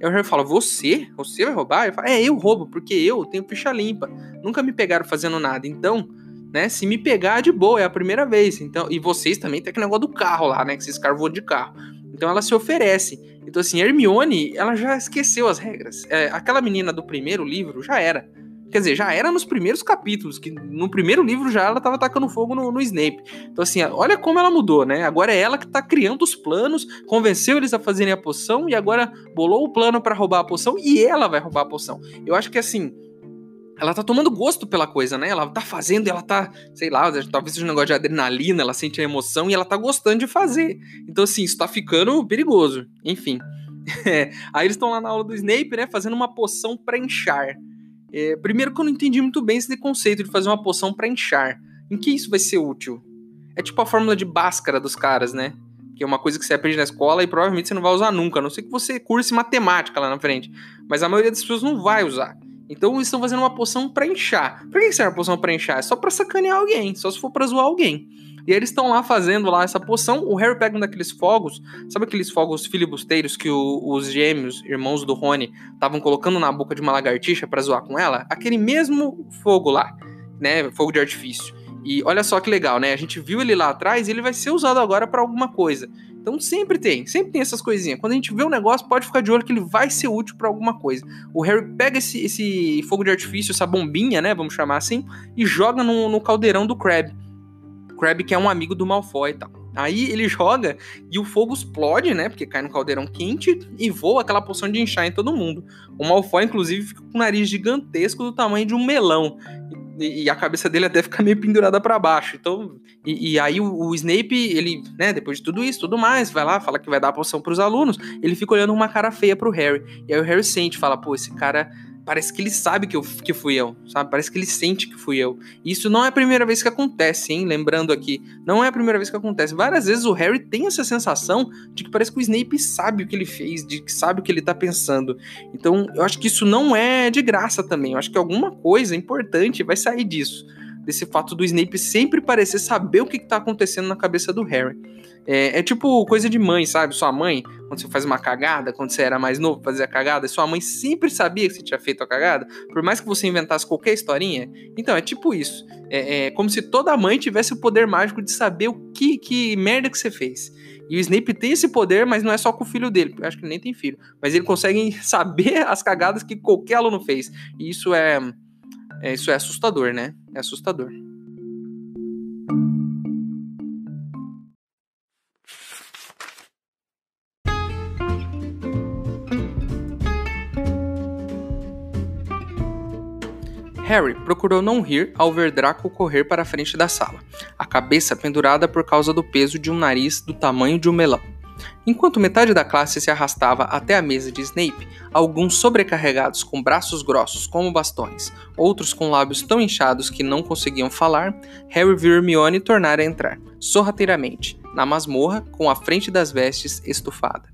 Aí 0.00 0.06
o 0.06 0.10
Harry 0.10 0.22
fala: 0.22 0.44
Você? 0.44 1.08
Você 1.16 1.44
vai 1.46 1.54
roubar? 1.54 1.86
Eu 1.86 1.94
falo, 1.94 2.06
é, 2.06 2.22
eu 2.22 2.36
roubo, 2.36 2.66
porque 2.66 2.92
eu 2.92 3.24
tenho 3.24 3.44
ficha 3.48 3.72
limpa. 3.72 4.06
Nunca 4.42 4.62
me 4.62 4.72
pegaram 4.72 5.04
fazendo 5.04 5.40
nada. 5.40 5.66
Então, 5.66 6.06
né, 6.52 6.68
se 6.68 6.86
me 6.86 6.98
pegar 6.98 7.40
de 7.40 7.50
boa, 7.50 7.80
é 7.80 7.84
a 7.84 7.90
primeira 7.90 8.26
vez. 8.26 8.60
Então, 8.60 8.86
e 8.90 8.98
vocês 8.98 9.38
também 9.38 9.62
tem 9.62 9.70
aquele 9.70 9.86
negócio 9.86 10.06
do 10.06 10.12
carro 10.12 10.46
lá, 10.46 10.62
né? 10.64 10.76
Que 10.76 10.84
vocês 10.84 10.98
caras 10.98 11.18
de 11.32 11.40
carro. 11.40 11.74
Então 12.12 12.28
ela 12.28 12.42
se 12.42 12.54
oferece. 12.54 13.18
Então, 13.46 13.60
assim, 13.60 13.80
Hermione, 13.80 14.56
ela 14.56 14.74
já 14.74 14.96
esqueceu 14.96 15.48
as 15.48 15.58
regras. 15.58 16.04
É, 16.10 16.26
aquela 16.26 16.60
menina 16.60 16.92
do 16.92 17.02
primeiro 17.02 17.44
livro 17.44 17.82
já 17.82 17.98
era. 17.98 18.28
Quer 18.70 18.78
dizer, 18.78 18.96
já 18.96 19.12
era 19.12 19.30
nos 19.30 19.44
primeiros 19.44 19.82
capítulos, 19.82 20.38
que 20.38 20.50
no 20.50 20.90
primeiro 20.90 21.22
livro 21.22 21.50
já 21.50 21.62
ela 21.62 21.80
tava 21.80 21.98
tacando 21.98 22.28
fogo 22.28 22.54
no, 22.54 22.72
no 22.72 22.80
Snape. 22.80 23.22
Então, 23.50 23.62
assim, 23.62 23.82
olha 23.82 24.18
como 24.18 24.38
ela 24.38 24.50
mudou, 24.50 24.84
né? 24.84 25.04
Agora 25.04 25.32
é 25.32 25.38
ela 25.38 25.56
que 25.56 25.66
tá 25.66 25.80
criando 25.80 26.22
os 26.22 26.34
planos, 26.34 26.84
convenceu 27.06 27.56
eles 27.56 27.72
a 27.72 27.78
fazerem 27.78 28.12
a 28.12 28.16
poção 28.16 28.68
e 28.68 28.74
agora 28.74 29.12
bolou 29.34 29.64
o 29.64 29.72
plano 29.72 30.00
para 30.00 30.14
roubar 30.14 30.40
a 30.40 30.44
poção 30.44 30.76
e 30.78 31.04
ela 31.04 31.28
vai 31.28 31.40
roubar 31.40 31.62
a 31.62 31.68
poção. 31.68 32.00
Eu 32.26 32.34
acho 32.34 32.50
que, 32.50 32.58
assim, 32.58 32.92
ela 33.78 33.92
tá 33.92 34.02
tomando 34.02 34.30
gosto 34.30 34.66
pela 34.66 34.86
coisa, 34.86 35.18
né? 35.18 35.28
Ela 35.28 35.46
tá 35.48 35.60
fazendo, 35.60 36.08
ela 36.08 36.22
tá, 36.22 36.50
sei 36.74 36.90
lá, 36.90 37.10
talvez 37.30 37.54
seja 37.54 37.64
um 37.64 37.68
negócio 37.68 37.88
de 37.88 37.92
adrenalina, 37.92 38.62
ela 38.62 38.72
sente 38.72 39.00
a 39.00 39.04
emoção 39.04 39.50
e 39.50 39.54
ela 39.54 39.64
tá 39.64 39.76
gostando 39.76 40.18
de 40.18 40.26
fazer. 40.26 40.78
Então, 41.08 41.24
assim, 41.24 41.42
isso 41.42 41.56
tá 41.56 41.66
ficando 41.66 42.26
perigoso. 42.26 42.86
Enfim. 43.04 43.38
É, 44.06 44.30
aí 44.54 44.66
eles 44.66 44.76
estão 44.76 44.90
lá 44.90 44.98
na 44.98 45.10
aula 45.10 45.22
do 45.22 45.34
Snape, 45.34 45.76
né? 45.76 45.86
Fazendo 45.86 46.14
uma 46.14 46.34
poção 46.34 46.74
para 46.74 46.96
inchar. 46.96 47.54
É, 48.16 48.36
primeiro 48.36 48.72
que 48.72 48.80
eu 48.80 48.84
não 48.84 48.92
entendi 48.92 49.20
muito 49.20 49.42
bem 49.42 49.56
esse 49.56 49.76
conceito 49.76 50.22
de 50.22 50.30
fazer 50.30 50.48
uma 50.48 50.62
poção 50.62 50.94
para 50.94 51.08
inchar. 51.08 51.58
Em 51.90 51.96
que 51.96 52.14
isso 52.14 52.30
vai 52.30 52.38
ser 52.38 52.58
útil? 52.58 53.02
É 53.56 53.62
tipo 53.62 53.82
a 53.82 53.86
fórmula 53.86 54.14
de 54.14 54.24
Bhaskara 54.24 54.78
dos 54.78 54.94
caras, 54.94 55.32
né? 55.32 55.52
Que 55.96 56.04
é 56.04 56.06
uma 56.06 56.20
coisa 56.20 56.38
que 56.38 56.44
você 56.44 56.54
aprende 56.54 56.76
na 56.76 56.84
escola 56.84 57.24
e 57.24 57.26
provavelmente 57.26 57.66
você 57.66 57.74
não 57.74 57.82
vai 57.82 57.92
usar 57.92 58.12
nunca, 58.12 58.38
a 58.38 58.42
não 58.42 58.50
ser 58.50 58.62
que 58.62 58.70
você 58.70 59.00
curse 59.00 59.34
matemática 59.34 59.98
lá 59.98 60.08
na 60.08 60.20
frente. 60.20 60.48
Mas 60.88 61.02
a 61.02 61.08
maioria 61.08 61.32
das 61.32 61.40
pessoas 61.40 61.64
não 61.64 61.82
vai 61.82 62.04
usar. 62.04 62.38
Então 62.68 62.94
eles 62.94 63.08
estão 63.08 63.20
fazendo 63.20 63.40
uma 63.40 63.52
poção 63.52 63.88
para 63.88 64.06
inchar. 64.06 64.64
Por 64.70 64.80
que 64.80 64.92
serve 64.92 65.10
uma 65.10 65.16
poção 65.16 65.36
para 65.36 65.52
inchar? 65.52 65.80
É 65.80 65.82
só 65.82 65.96
pra 65.96 66.08
sacanear 66.08 66.58
alguém, 66.58 66.94
só 66.94 67.10
se 67.10 67.18
for 67.18 67.32
pra 67.32 67.46
zoar 67.48 67.64
alguém. 67.64 68.08
E 68.46 68.52
eles 68.52 68.68
estão 68.68 68.90
lá 68.90 69.02
fazendo 69.02 69.50
lá 69.50 69.64
essa 69.64 69.80
poção. 69.80 70.24
O 70.24 70.34
Harry 70.36 70.58
pega 70.58 70.76
um 70.76 70.80
daqueles 70.80 71.10
fogos, 71.10 71.62
sabe 71.88 72.04
aqueles 72.04 72.30
fogos 72.30 72.66
filibusteiros 72.66 73.36
que 73.36 73.48
o, 73.48 73.80
os 73.84 74.10
gêmeos, 74.10 74.62
irmãos 74.64 75.04
do 75.04 75.14
Rony, 75.14 75.52
estavam 75.72 76.00
colocando 76.00 76.38
na 76.38 76.52
boca 76.52 76.74
de 76.74 76.80
uma 76.80 76.92
lagartixa 76.92 77.46
para 77.46 77.62
zoar 77.62 77.82
com 77.82 77.98
ela? 77.98 78.26
Aquele 78.28 78.58
mesmo 78.58 79.26
fogo 79.42 79.70
lá, 79.70 79.96
né? 80.38 80.70
Fogo 80.72 80.92
de 80.92 81.00
artifício. 81.00 81.54
E 81.84 82.02
olha 82.04 82.22
só 82.22 82.40
que 82.40 82.48
legal, 82.48 82.80
né? 82.80 82.92
A 82.92 82.96
gente 82.96 83.20
viu 83.20 83.40
ele 83.40 83.54
lá 83.54 83.70
atrás 83.70 84.08
e 84.08 84.10
ele 84.10 84.22
vai 84.22 84.32
ser 84.32 84.50
usado 84.50 84.80
agora 84.80 85.06
para 85.06 85.20
alguma 85.20 85.48
coisa. 85.48 85.88
Então 86.24 86.40
sempre 86.40 86.78
tem, 86.78 87.06
sempre 87.06 87.32
tem 87.32 87.42
essas 87.42 87.60
coisinhas. 87.60 88.00
Quando 88.00 88.12
a 88.12 88.14
gente 88.14 88.34
vê 88.34 88.42
um 88.42 88.48
negócio, 88.48 88.88
pode 88.88 89.06
ficar 89.06 89.20
de 89.20 89.30
olho 89.30 89.44
que 89.44 89.52
ele 89.52 89.60
vai 89.60 89.90
ser 89.90 90.08
útil 90.08 90.36
para 90.36 90.48
alguma 90.48 90.78
coisa. 90.78 91.06
O 91.34 91.42
Harry 91.42 91.62
pega 91.76 91.98
esse, 91.98 92.18
esse, 92.24 92.82
fogo 92.88 93.04
de 93.04 93.10
artifício, 93.10 93.52
essa 93.52 93.66
bombinha, 93.66 94.22
né? 94.22 94.34
Vamos 94.34 94.54
chamar 94.54 94.78
assim, 94.78 95.04
e 95.36 95.44
joga 95.44 95.84
no, 95.84 96.08
no 96.08 96.18
caldeirão 96.22 96.66
do 96.66 96.74
Crab. 96.74 97.14
Crab 97.94 98.22
que 98.24 98.34
é 98.34 98.38
um 98.38 98.48
amigo 98.48 98.74
do 98.74 98.86
Malfoy 98.86 99.30
e 99.30 99.34
tal. 99.34 99.50
Aí 99.74 100.10
ele 100.10 100.28
joga 100.28 100.76
e 101.10 101.18
o 101.18 101.24
fogo 101.24 101.52
explode, 101.52 102.14
né? 102.14 102.28
Porque 102.28 102.46
cai 102.46 102.62
no 102.62 102.70
caldeirão 102.70 103.06
quente 103.06 103.58
e 103.76 103.90
voa 103.90 104.20
aquela 104.20 104.40
poção 104.40 104.70
de 104.70 104.80
inchar 104.80 105.04
em 105.04 105.10
todo 105.10 105.34
mundo. 105.34 105.64
O 105.98 106.06
Malfoy, 106.06 106.44
inclusive, 106.44 106.86
fica 106.86 107.00
com 107.00 107.16
o 107.16 107.18
nariz 107.18 107.48
gigantesco 107.48 108.22
do 108.22 108.32
tamanho 108.32 108.66
de 108.66 108.74
um 108.74 108.84
melão 108.84 109.36
e, 109.98 110.28
a 110.28 110.34
cabeça 110.34 110.68
dele 110.68 110.86
até 110.86 111.02
fica 111.02 111.22
meio 111.22 111.36
pendurada 111.36 111.80
para 111.80 111.98
baixo. 111.98 112.36
Então, 112.36 112.76
e, 113.04 113.32
e 113.32 113.38
aí 113.38 113.60
o, 113.60 113.74
o, 113.74 113.94
Snape, 113.94 114.34
ele, 114.34 114.82
né, 114.98 115.12
depois 115.12 115.38
de 115.38 115.44
tudo 115.44 115.62
isso, 115.62 115.80
tudo 115.80 115.96
mais, 115.96 116.30
vai 116.30 116.44
lá, 116.44 116.60
fala 116.60 116.78
que 116.78 116.90
vai 116.90 116.98
dar 116.98 117.08
a 117.08 117.12
poção 117.12 117.40
pros 117.40 117.58
alunos, 117.58 117.98
ele 118.22 118.34
fica 118.34 118.54
olhando 118.54 118.72
uma 118.72 118.88
cara 118.88 119.10
feia 119.10 119.36
pro 119.36 119.50
Harry. 119.50 119.82
E 120.08 120.14
aí 120.14 120.20
o 120.20 120.24
Harry 120.24 120.42
sente, 120.42 120.78
fala, 120.78 120.96
pô, 120.96 121.14
esse 121.14 121.32
cara 121.34 121.70
parece 122.04 122.32
que 122.32 122.42
ele 122.42 122.50
sabe 122.50 122.86
que, 122.86 122.96
eu, 122.96 123.02
que 123.02 123.32
fui 123.32 123.54
eu, 123.54 123.74
sabe? 123.86 124.10
Parece 124.10 124.30
que 124.30 124.38
ele 124.38 124.46
sente 124.46 124.88
que 124.88 124.96
fui 124.96 125.16
eu. 125.16 125.38
E 125.64 125.72
isso 125.72 125.88
não 125.88 126.04
é 126.04 126.08
a 126.08 126.12
primeira 126.12 126.44
vez 126.44 126.62
que 126.62 126.68
acontece, 126.68 127.32
hein? 127.32 127.46
Lembrando 127.46 127.92
aqui, 127.92 128.22
não 128.44 128.62
é 128.62 128.68
a 128.68 128.72
primeira 128.72 128.98
vez 128.98 129.10
que 129.10 129.16
acontece. 129.16 129.54
Várias 129.54 129.86
vezes 129.86 130.04
o 130.04 130.12
Harry 130.12 130.38
tem 130.38 130.66
essa 130.66 130.84
sensação 130.84 131.50
de 131.72 131.84
que 131.84 131.90
parece 131.90 132.12
que 132.12 132.18
o 132.18 132.20
Snape 132.20 132.58
sabe 132.58 133.04
o 133.04 133.06
que 133.06 133.16
ele 133.16 133.24
fez, 133.24 133.66
de 133.66 133.80
que 133.80 133.92
sabe 133.92 134.20
o 134.20 134.22
que 134.22 134.30
ele 134.30 134.42
tá 134.42 134.54
pensando. 134.54 135.16
Então, 135.54 135.86
eu 135.94 136.02
acho 136.02 136.18
que 136.18 136.26
isso 136.26 136.44
não 136.44 136.76
é 136.76 137.10
de 137.10 137.22
graça 137.22 137.62
também. 137.62 137.92
Eu 137.92 137.98
acho 137.98 138.10
que 138.10 138.18
alguma 138.18 138.50
coisa 138.50 138.94
importante 138.94 139.62
vai 139.62 139.76
sair 139.76 140.04
disso. 140.04 140.46
Desse 140.84 141.06
fato 141.06 141.34
do 141.34 141.44
Snape 141.44 141.78
sempre 141.78 142.20
parecer 142.20 142.58
saber 142.58 143.00
o 143.00 143.06
que, 143.06 143.18
que 143.18 143.26
tá 143.26 143.36
acontecendo 143.36 143.88
na 143.88 143.96
cabeça 143.96 144.32
do 144.32 144.42
Harry. 144.42 144.76
É, 145.26 145.58
é, 145.58 145.62
tipo 145.62 146.04
coisa 146.04 146.28
de 146.28 146.38
mãe, 146.38 146.66
sabe? 146.66 146.94
Sua 146.94 147.10
mãe, 147.10 147.42
quando 147.42 147.80
você 147.80 147.88
faz 147.88 148.04
uma 148.04 148.18
cagada, 148.18 148.72
quando 148.72 148.90
você 148.90 149.02
era 149.02 149.18
mais 149.18 149.38
novo, 149.38 149.62
fazia 149.62 149.86
cagada, 149.86 150.28
sua 150.28 150.46
mãe 150.46 150.60
sempre 150.60 151.08
sabia 151.08 151.48
que 151.48 151.54
você 151.54 151.62
tinha 151.62 151.80
feito 151.80 152.02
a 152.02 152.06
cagada, 152.06 152.46
por 152.70 152.82
mais 152.82 153.00
que 153.00 153.06
você 153.06 153.26
inventasse 153.26 153.66
qualquer 153.66 153.94
historinha. 153.94 154.50
Então, 154.76 154.94
é 154.94 155.00
tipo 155.00 155.32
isso. 155.32 155.64
É, 155.88 156.26
é 156.26 156.30
como 156.30 156.50
se 156.50 156.60
toda 156.60 156.94
mãe 156.96 157.18
tivesse 157.18 157.54
o 157.54 157.56
poder 157.56 157.86
mágico 157.86 158.20
de 158.20 158.30
saber 158.30 158.68
o 158.68 158.74
que, 158.92 159.16
que 159.16 159.56
merda 159.56 159.88
que 159.88 159.96
você 159.96 160.10
fez. 160.10 160.52
E 160.90 160.96
o 160.96 161.00
Snape 161.00 161.32
tem 161.32 161.52
esse 161.52 161.68
poder, 161.68 162.04
mas 162.04 162.22
não 162.22 162.30
é 162.30 162.36
só 162.36 162.52
com 162.52 162.62
o 162.62 162.66
filho 162.66 162.90
dele, 162.90 163.14
eu 163.18 163.26
acho 163.26 163.38
que 163.38 163.44
ele 163.44 163.50
nem 163.50 163.60
tem 163.60 163.72
filho. 163.72 163.98
Mas 164.20 164.34
ele 164.34 164.44
consegue 164.44 164.92
saber 165.02 165.66
as 165.66 165.82
cagadas 165.82 166.22
que 166.22 166.36
qualquer 166.36 166.74
aluno 166.74 167.00
fez. 167.00 167.30
E 167.58 167.70
isso 167.70 167.94
é, 167.94 168.20
é 169.00 169.14
isso 169.14 169.30
é 169.30 169.34
assustador, 169.34 169.94
né? 169.94 170.14
É 170.34 170.40
assustador. 170.40 170.90
Harry 183.84 184.14
procurou 184.24 184.62
não 184.62 184.80
rir 184.80 185.12
ao 185.14 185.32
ver 185.32 185.52
Draco 185.52 185.88
correr 185.90 186.24
para 186.24 186.42
a 186.42 186.44
frente 186.44 186.76
da 186.76 186.88
sala, 186.88 187.20
a 187.58 187.64
cabeça 187.64 188.16
pendurada 188.16 188.66
por 188.66 188.82
causa 188.82 189.12
do 189.12 189.22
peso 189.22 189.58
de 189.58 189.70
um 189.70 189.76
nariz 189.76 190.20
do 190.20 190.32
tamanho 190.32 190.78
de 190.78 190.88
um 190.88 190.92
melão. 190.92 191.33
Enquanto 191.86 192.20
metade 192.20 192.54
da 192.54 192.64
classe 192.64 193.00
se 193.00 193.10
arrastava 193.10 193.64
até 193.64 193.96
a 193.96 194.02
mesa 194.02 194.32
de 194.32 194.40
Snape, 194.40 194.88
alguns 195.12 195.56
sobrecarregados 195.56 196.42
com 196.42 196.62
braços 196.62 197.02
grossos 197.02 197.46
como 197.46 197.72
bastões, 197.72 198.32
outros 198.56 198.92
com 198.92 199.10
lábios 199.10 199.42
tão 199.42 199.60
inchados 199.60 200.10
que 200.10 200.22
não 200.22 200.42
conseguiam 200.42 200.90
falar, 200.90 201.34
Harry 201.68 201.94
viu 201.94 202.14
Hermione 202.14 202.60
tornar 202.60 202.98
a 202.98 203.04
entrar, 203.04 203.38
sorrateiramente, 203.60 204.58
na 204.74 204.84
masmorra, 204.84 205.42
com 205.52 205.70
a 205.70 205.76
frente 205.76 206.10
das 206.10 206.32
vestes 206.32 206.82
estufada. 206.84 207.53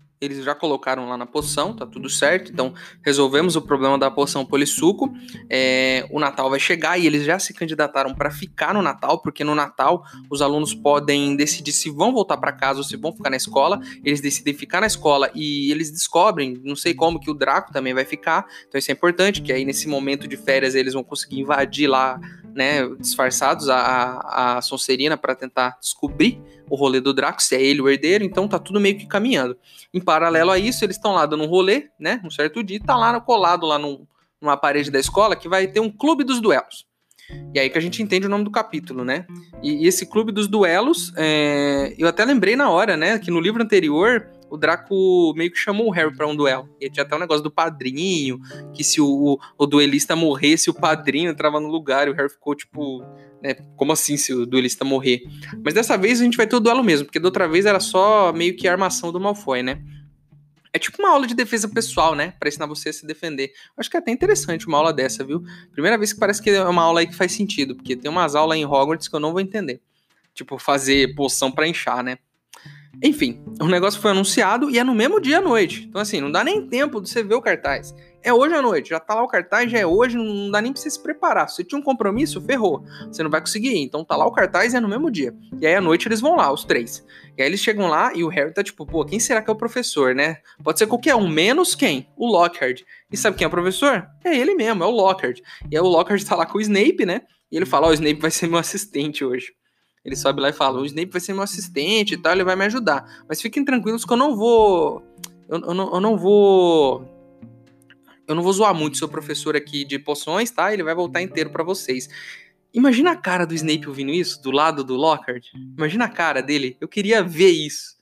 eles 0.21 0.43
já 0.45 0.53
colocaram 0.53 1.09
lá 1.09 1.17
na 1.17 1.25
poção, 1.25 1.75
tá 1.75 1.83
tudo 1.83 2.07
certo. 2.07 2.51
Então, 2.51 2.75
resolvemos 3.01 3.55
o 3.55 3.61
problema 3.61 3.97
da 3.97 4.11
poção 4.11 4.45
polissuco. 4.45 5.11
É, 5.49 6.05
o 6.11 6.19
Natal 6.19 6.47
vai 6.47 6.59
chegar 6.59 6.99
e 6.99 7.07
eles 7.07 7.25
já 7.25 7.39
se 7.39 7.55
candidataram 7.55 8.13
para 8.13 8.29
ficar 8.29 8.75
no 8.75 8.83
Natal, 8.83 9.19
porque 9.19 9.43
no 9.43 9.55
Natal 9.55 10.05
os 10.29 10.43
alunos 10.43 10.75
podem 10.75 11.35
decidir 11.35 11.71
se 11.71 11.89
vão 11.89 12.13
voltar 12.13 12.37
para 12.37 12.51
casa 12.51 12.79
ou 12.79 12.83
se 12.83 12.95
vão 12.95 13.11
ficar 13.11 13.31
na 13.31 13.35
escola. 13.35 13.81
Eles 14.05 14.21
decidem 14.21 14.53
ficar 14.53 14.81
na 14.81 14.87
escola 14.87 15.31
e 15.33 15.71
eles 15.71 15.89
descobrem, 15.89 16.61
não 16.63 16.75
sei 16.75 16.93
como, 16.93 17.19
que 17.19 17.31
o 17.31 17.33
Draco 17.33 17.73
também 17.73 17.93
vai 17.93 18.05
ficar. 18.05 18.45
Então, 18.67 18.77
isso 18.77 18.91
é 18.91 18.93
importante, 18.93 19.41
que 19.41 19.51
aí 19.51 19.65
nesse 19.65 19.87
momento 19.87 20.27
de 20.27 20.37
férias 20.37 20.75
eles 20.75 20.93
vão 20.93 21.03
conseguir 21.03 21.39
invadir 21.39 21.87
lá, 21.87 22.19
né, 22.53 22.87
disfarçados 22.99 23.69
a, 23.69 24.57
a 24.57 24.61
Sonserina 24.61 25.17
para 25.17 25.35
tentar 25.35 25.77
descobrir 25.79 26.41
o 26.69 26.75
rolê 26.75 27.01
do 27.01 27.13
Draco, 27.13 27.41
se 27.41 27.55
é 27.55 27.61
ele 27.61 27.81
o 27.81 27.89
herdeiro, 27.89 28.23
então 28.23 28.47
tá 28.47 28.57
tudo 28.57 28.79
meio 28.79 28.97
que 28.97 29.05
caminhando. 29.05 29.57
Em 29.93 29.99
paralelo 29.99 30.51
a 30.51 30.57
isso, 30.57 30.85
eles 30.85 30.95
estão 30.95 31.13
lá 31.13 31.25
dando 31.25 31.43
um 31.43 31.47
rolê, 31.47 31.89
né? 31.99 32.21
Um 32.23 32.29
certo 32.29 32.63
dia, 32.63 32.79
tá 32.79 32.95
lá 32.95 33.19
colado 33.19 33.65
lá 33.65 33.77
num, 33.77 34.05
numa 34.41 34.55
parede 34.55 34.89
da 34.89 34.99
escola 34.99 35.35
que 35.35 35.49
vai 35.49 35.67
ter 35.67 35.79
um 35.79 35.89
clube 35.89 36.23
dos 36.23 36.39
duelos. 36.39 36.85
E 37.53 37.59
aí 37.59 37.69
que 37.69 37.77
a 37.77 37.81
gente 37.81 38.01
entende 38.01 38.25
o 38.25 38.29
nome 38.29 38.43
do 38.43 38.51
capítulo, 38.51 39.03
né? 39.03 39.25
E, 39.61 39.83
e 39.83 39.87
esse 39.87 40.05
clube 40.05 40.31
dos 40.31 40.47
duelos, 40.47 41.13
é, 41.17 41.93
eu 41.97 42.07
até 42.07 42.23
lembrei 42.25 42.55
na 42.55 42.69
hora, 42.69 42.95
né? 42.95 43.19
Que 43.19 43.31
no 43.31 43.39
livro 43.39 43.61
anterior 43.61 44.27
o 44.51 44.57
Draco 44.57 45.33
meio 45.33 45.49
que 45.49 45.57
chamou 45.57 45.87
o 45.87 45.91
Harry 45.91 46.13
para 46.13 46.27
um 46.27 46.35
duelo. 46.35 46.69
E 46.79 46.89
tinha 46.89 47.03
até 47.05 47.15
um 47.15 47.19
negócio 47.19 47.41
do 47.41 47.49
padrinho, 47.49 48.37
que 48.73 48.83
se 48.83 48.99
o, 48.99 49.39
o, 49.57 49.65
duelista 49.65 50.13
morresse, 50.13 50.69
o 50.69 50.73
padrinho 50.73 51.31
entrava 51.31 51.57
no 51.57 51.69
lugar. 51.69 52.07
E 52.07 52.11
o 52.11 52.13
Harry 52.13 52.29
ficou 52.29 52.53
tipo, 52.53 53.01
né? 53.41 53.53
Como 53.77 53.93
assim 53.93 54.17
se 54.17 54.33
o 54.33 54.45
duelista 54.45 54.83
morrer? 54.83 55.23
Mas 55.63 55.73
dessa 55.73 55.97
vez 55.97 56.19
a 56.19 56.25
gente 56.25 56.35
vai 56.35 56.45
ter 56.45 56.57
o 56.57 56.59
duelo 56.59 56.83
mesmo, 56.83 57.05
porque 57.05 57.19
da 57.19 57.29
outra 57.29 57.47
vez 57.47 57.65
era 57.65 57.79
só 57.79 58.33
meio 58.33 58.53
que 58.53 58.67
a 58.67 58.73
armação 58.73 59.09
do 59.09 59.21
Malfoy, 59.21 59.63
né? 59.63 59.81
É 60.73 60.79
tipo 60.79 61.01
uma 61.01 61.11
aula 61.11 61.25
de 61.25 61.33
defesa 61.33 61.69
pessoal, 61.69 62.13
né? 62.13 62.33
Pra 62.37 62.49
ensinar 62.49 62.65
você 62.65 62.89
a 62.89 62.93
se 62.93 63.07
defender. 63.07 63.53
Acho 63.77 63.89
que 63.89 63.95
é 63.95 63.99
até 63.99 64.11
interessante 64.11 64.67
uma 64.67 64.77
aula 64.77 64.91
dessa, 64.91 65.23
viu? 65.23 65.41
Primeira 65.71 65.97
vez 65.97 66.11
que 66.11 66.19
parece 66.19 66.41
que 66.41 66.49
é 66.49 66.63
uma 66.63 66.83
aula 66.83 66.99
aí 66.99 67.07
que 67.07 67.15
faz 67.15 67.31
sentido, 67.31 67.73
porque 67.73 67.95
tem 67.95 68.11
umas 68.11 68.35
aulas 68.35 68.57
em 68.57 68.65
Hogwarts 68.65 69.07
que 69.07 69.15
eu 69.15 69.19
não 69.19 69.31
vou 69.31 69.39
entender. 69.39 69.81
Tipo, 70.33 70.57
fazer 70.57 71.15
poção 71.15 71.49
para 71.49 71.67
inchar, 71.67 72.03
né? 72.03 72.17
Enfim, 73.03 73.43
o 73.59 73.65
negócio 73.65 73.99
foi 73.99 74.11
anunciado 74.11 74.69
e 74.69 74.77
é 74.77 74.83
no 74.83 74.93
mesmo 74.93 75.19
dia 75.19 75.39
à 75.39 75.41
noite. 75.41 75.85
Então, 75.87 76.01
assim, 76.01 76.21
não 76.21 76.31
dá 76.31 76.43
nem 76.43 76.67
tempo 76.67 77.01
de 77.01 77.09
você 77.09 77.23
ver 77.23 77.35
o 77.35 77.41
cartaz. 77.41 77.95
É 78.23 78.31
hoje 78.31 78.53
à 78.53 78.61
noite, 78.61 78.91
já 78.91 78.99
tá 78.99 79.15
lá 79.15 79.23
o 79.23 79.27
cartaz, 79.27 79.71
já 79.71 79.79
é 79.79 79.85
hoje, 79.85 80.15
não 80.15 80.51
dá 80.51 80.61
nem 80.61 80.71
pra 80.71 80.79
você 80.79 80.89
se 80.91 81.01
preparar. 81.01 81.49
Se 81.49 81.55
você 81.55 81.63
tinha 81.63 81.79
um 81.79 81.81
compromisso, 81.83 82.39
ferrou. 82.39 82.83
Você 83.07 83.23
não 83.23 83.31
vai 83.31 83.41
conseguir 83.41 83.69
ir. 83.69 83.81
Então 83.81 84.05
tá 84.05 84.15
lá 84.15 84.27
o 84.27 84.31
cartaz 84.31 84.73
e 84.73 84.77
é 84.77 84.79
no 84.79 84.87
mesmo 84.87 85.09
dia. 85.09 85.33
E 85.59 85.65
aí 85.65 85.73
à 85.73 85.81
noite 85.81 86.07
eles 86.07 86.21
vão 86.21 86.35
lá, 86.35 86.51
os 86.53 86.63
três. 86.63 87.03
E 87.35 87.41
aí 87.41 87.47
eles 87.47 87.59
chegam 87.59 87.87
lá 87.87 88.13
e 88.13 88.23
o 88.23 88.27
Harry 88.27 88.53
tá 88.53 88.63
tipo, 88.63 88.85
pô, 88.85 89.03
quem 89.03 89.19
será 89.19 89.41
que 89.41 89.49
é 89.49 89.53
o 89.53 89.57
professor, 89.57 90.13
né? 90.13 90.37
Pode 90.63 90.77
ser 90.77 90.85
qualquer 90.85 91.15
um, 91.15 91.27
menos 91.27 91.73
quem? 91.73 92.07
O 92.15 92.27
Lockhart. 92.27 92.83
E 93.11 93.17
sabe 93.17 93.37
quem 93.37 93.45
é 93.45 93.47
o 93.47 93.51
professor? 93.51 94.07
É 94.23 94.37
ele 94.37 94.53
mesmo, 94.53 94.83
é 94.83 94.87
o 94.87 94.91
Lockhart. 94.91 95.39
E 95.71 95.75
aí 95.75 95.81
o 95.81 95.87
Lockhart 95.87 96.23
tá 96.23 96.35
lá 96.35 96.45
com 96.45 96.59
o 96.59 96.61
Snape, 96.61 97.05
né? 97.05 97.21
E 97.51 97.57
ele 97.57 97.65
fala, 97.65 97.87
ó, 97.87 97.89
oh, 97.89 97.91
o 97.91 97.95
Snape 97.95 98.21
vai 98.21 98.29
ser 98.29 98.47
meu 98.47 98.59
assistente 98.59 99.25
hoje. 99.25 99.53
Ele 100.03 100.15
sobe 100.15 100.41
lá 100.41 100.49
e 100.49 100.53
fala: 100.53 100.79
o 100.79 100.85
Snape 100.85 101.11
vai 101.11 101.21
ser 101.21 101.33
meu 101.33 101.43
assistente 101.43 102.13
e 102.13 102.17
tal, 102.17 102.33
ele 102.33 102.43
vai 102.43 102.55
me 102.55 102.65
ajudar. 102.65 103.23
Mas 103.27 103.41
fiquem 103.41 103.63
tranquilos 103.63 104.03
que 104.03 104.11
eu 104.11 104.17
não 104.17 104.35
vou. 104.35 105.03
Eu, 105.47 105.59
eu, 105.59 105.73
não, 105.73 105.93
eu 105.93 105.99
não 106.01 106.17
vou. 106.17 107.07
Eu 108.27 108.35
não 108.35 108.43
vou 108.43 108.53
zoar 108.53 108.73
muito 108.73 108.97
seu 108.97 109.09
professor 109.09 109.55
aqui 109.55 109.83
de 109.83 109.99
poções, 109.99 110.49
tá? 110.49 110.73
Ele 110.73 110.83
vai 110.83 110.95
voltar 110.95 111.21
inteiro 111.21 111.49
para 111.49 111.63
vocês. 111.63 112.09
Imagina 112.73 113.11
a 113.11 113.15
cara 113.17 113.45
do 113.45 113.53
Snape 113.53 113.89
ouvindo 113.89 114.11
isso, 114.11 114.41
do 114.41 114.49
lado 114.49 114.81
do 114.83 114.95
Lockhart. 114.95 115.45
Imagina 115.77 116.05
a 116.05 116.09
cara 116.09 116.41
dele. 116.41 116.77
Eu 116.79 116.87
queria 116.87 117.21
ver 117.21 117.49
isso, 117.49 117.97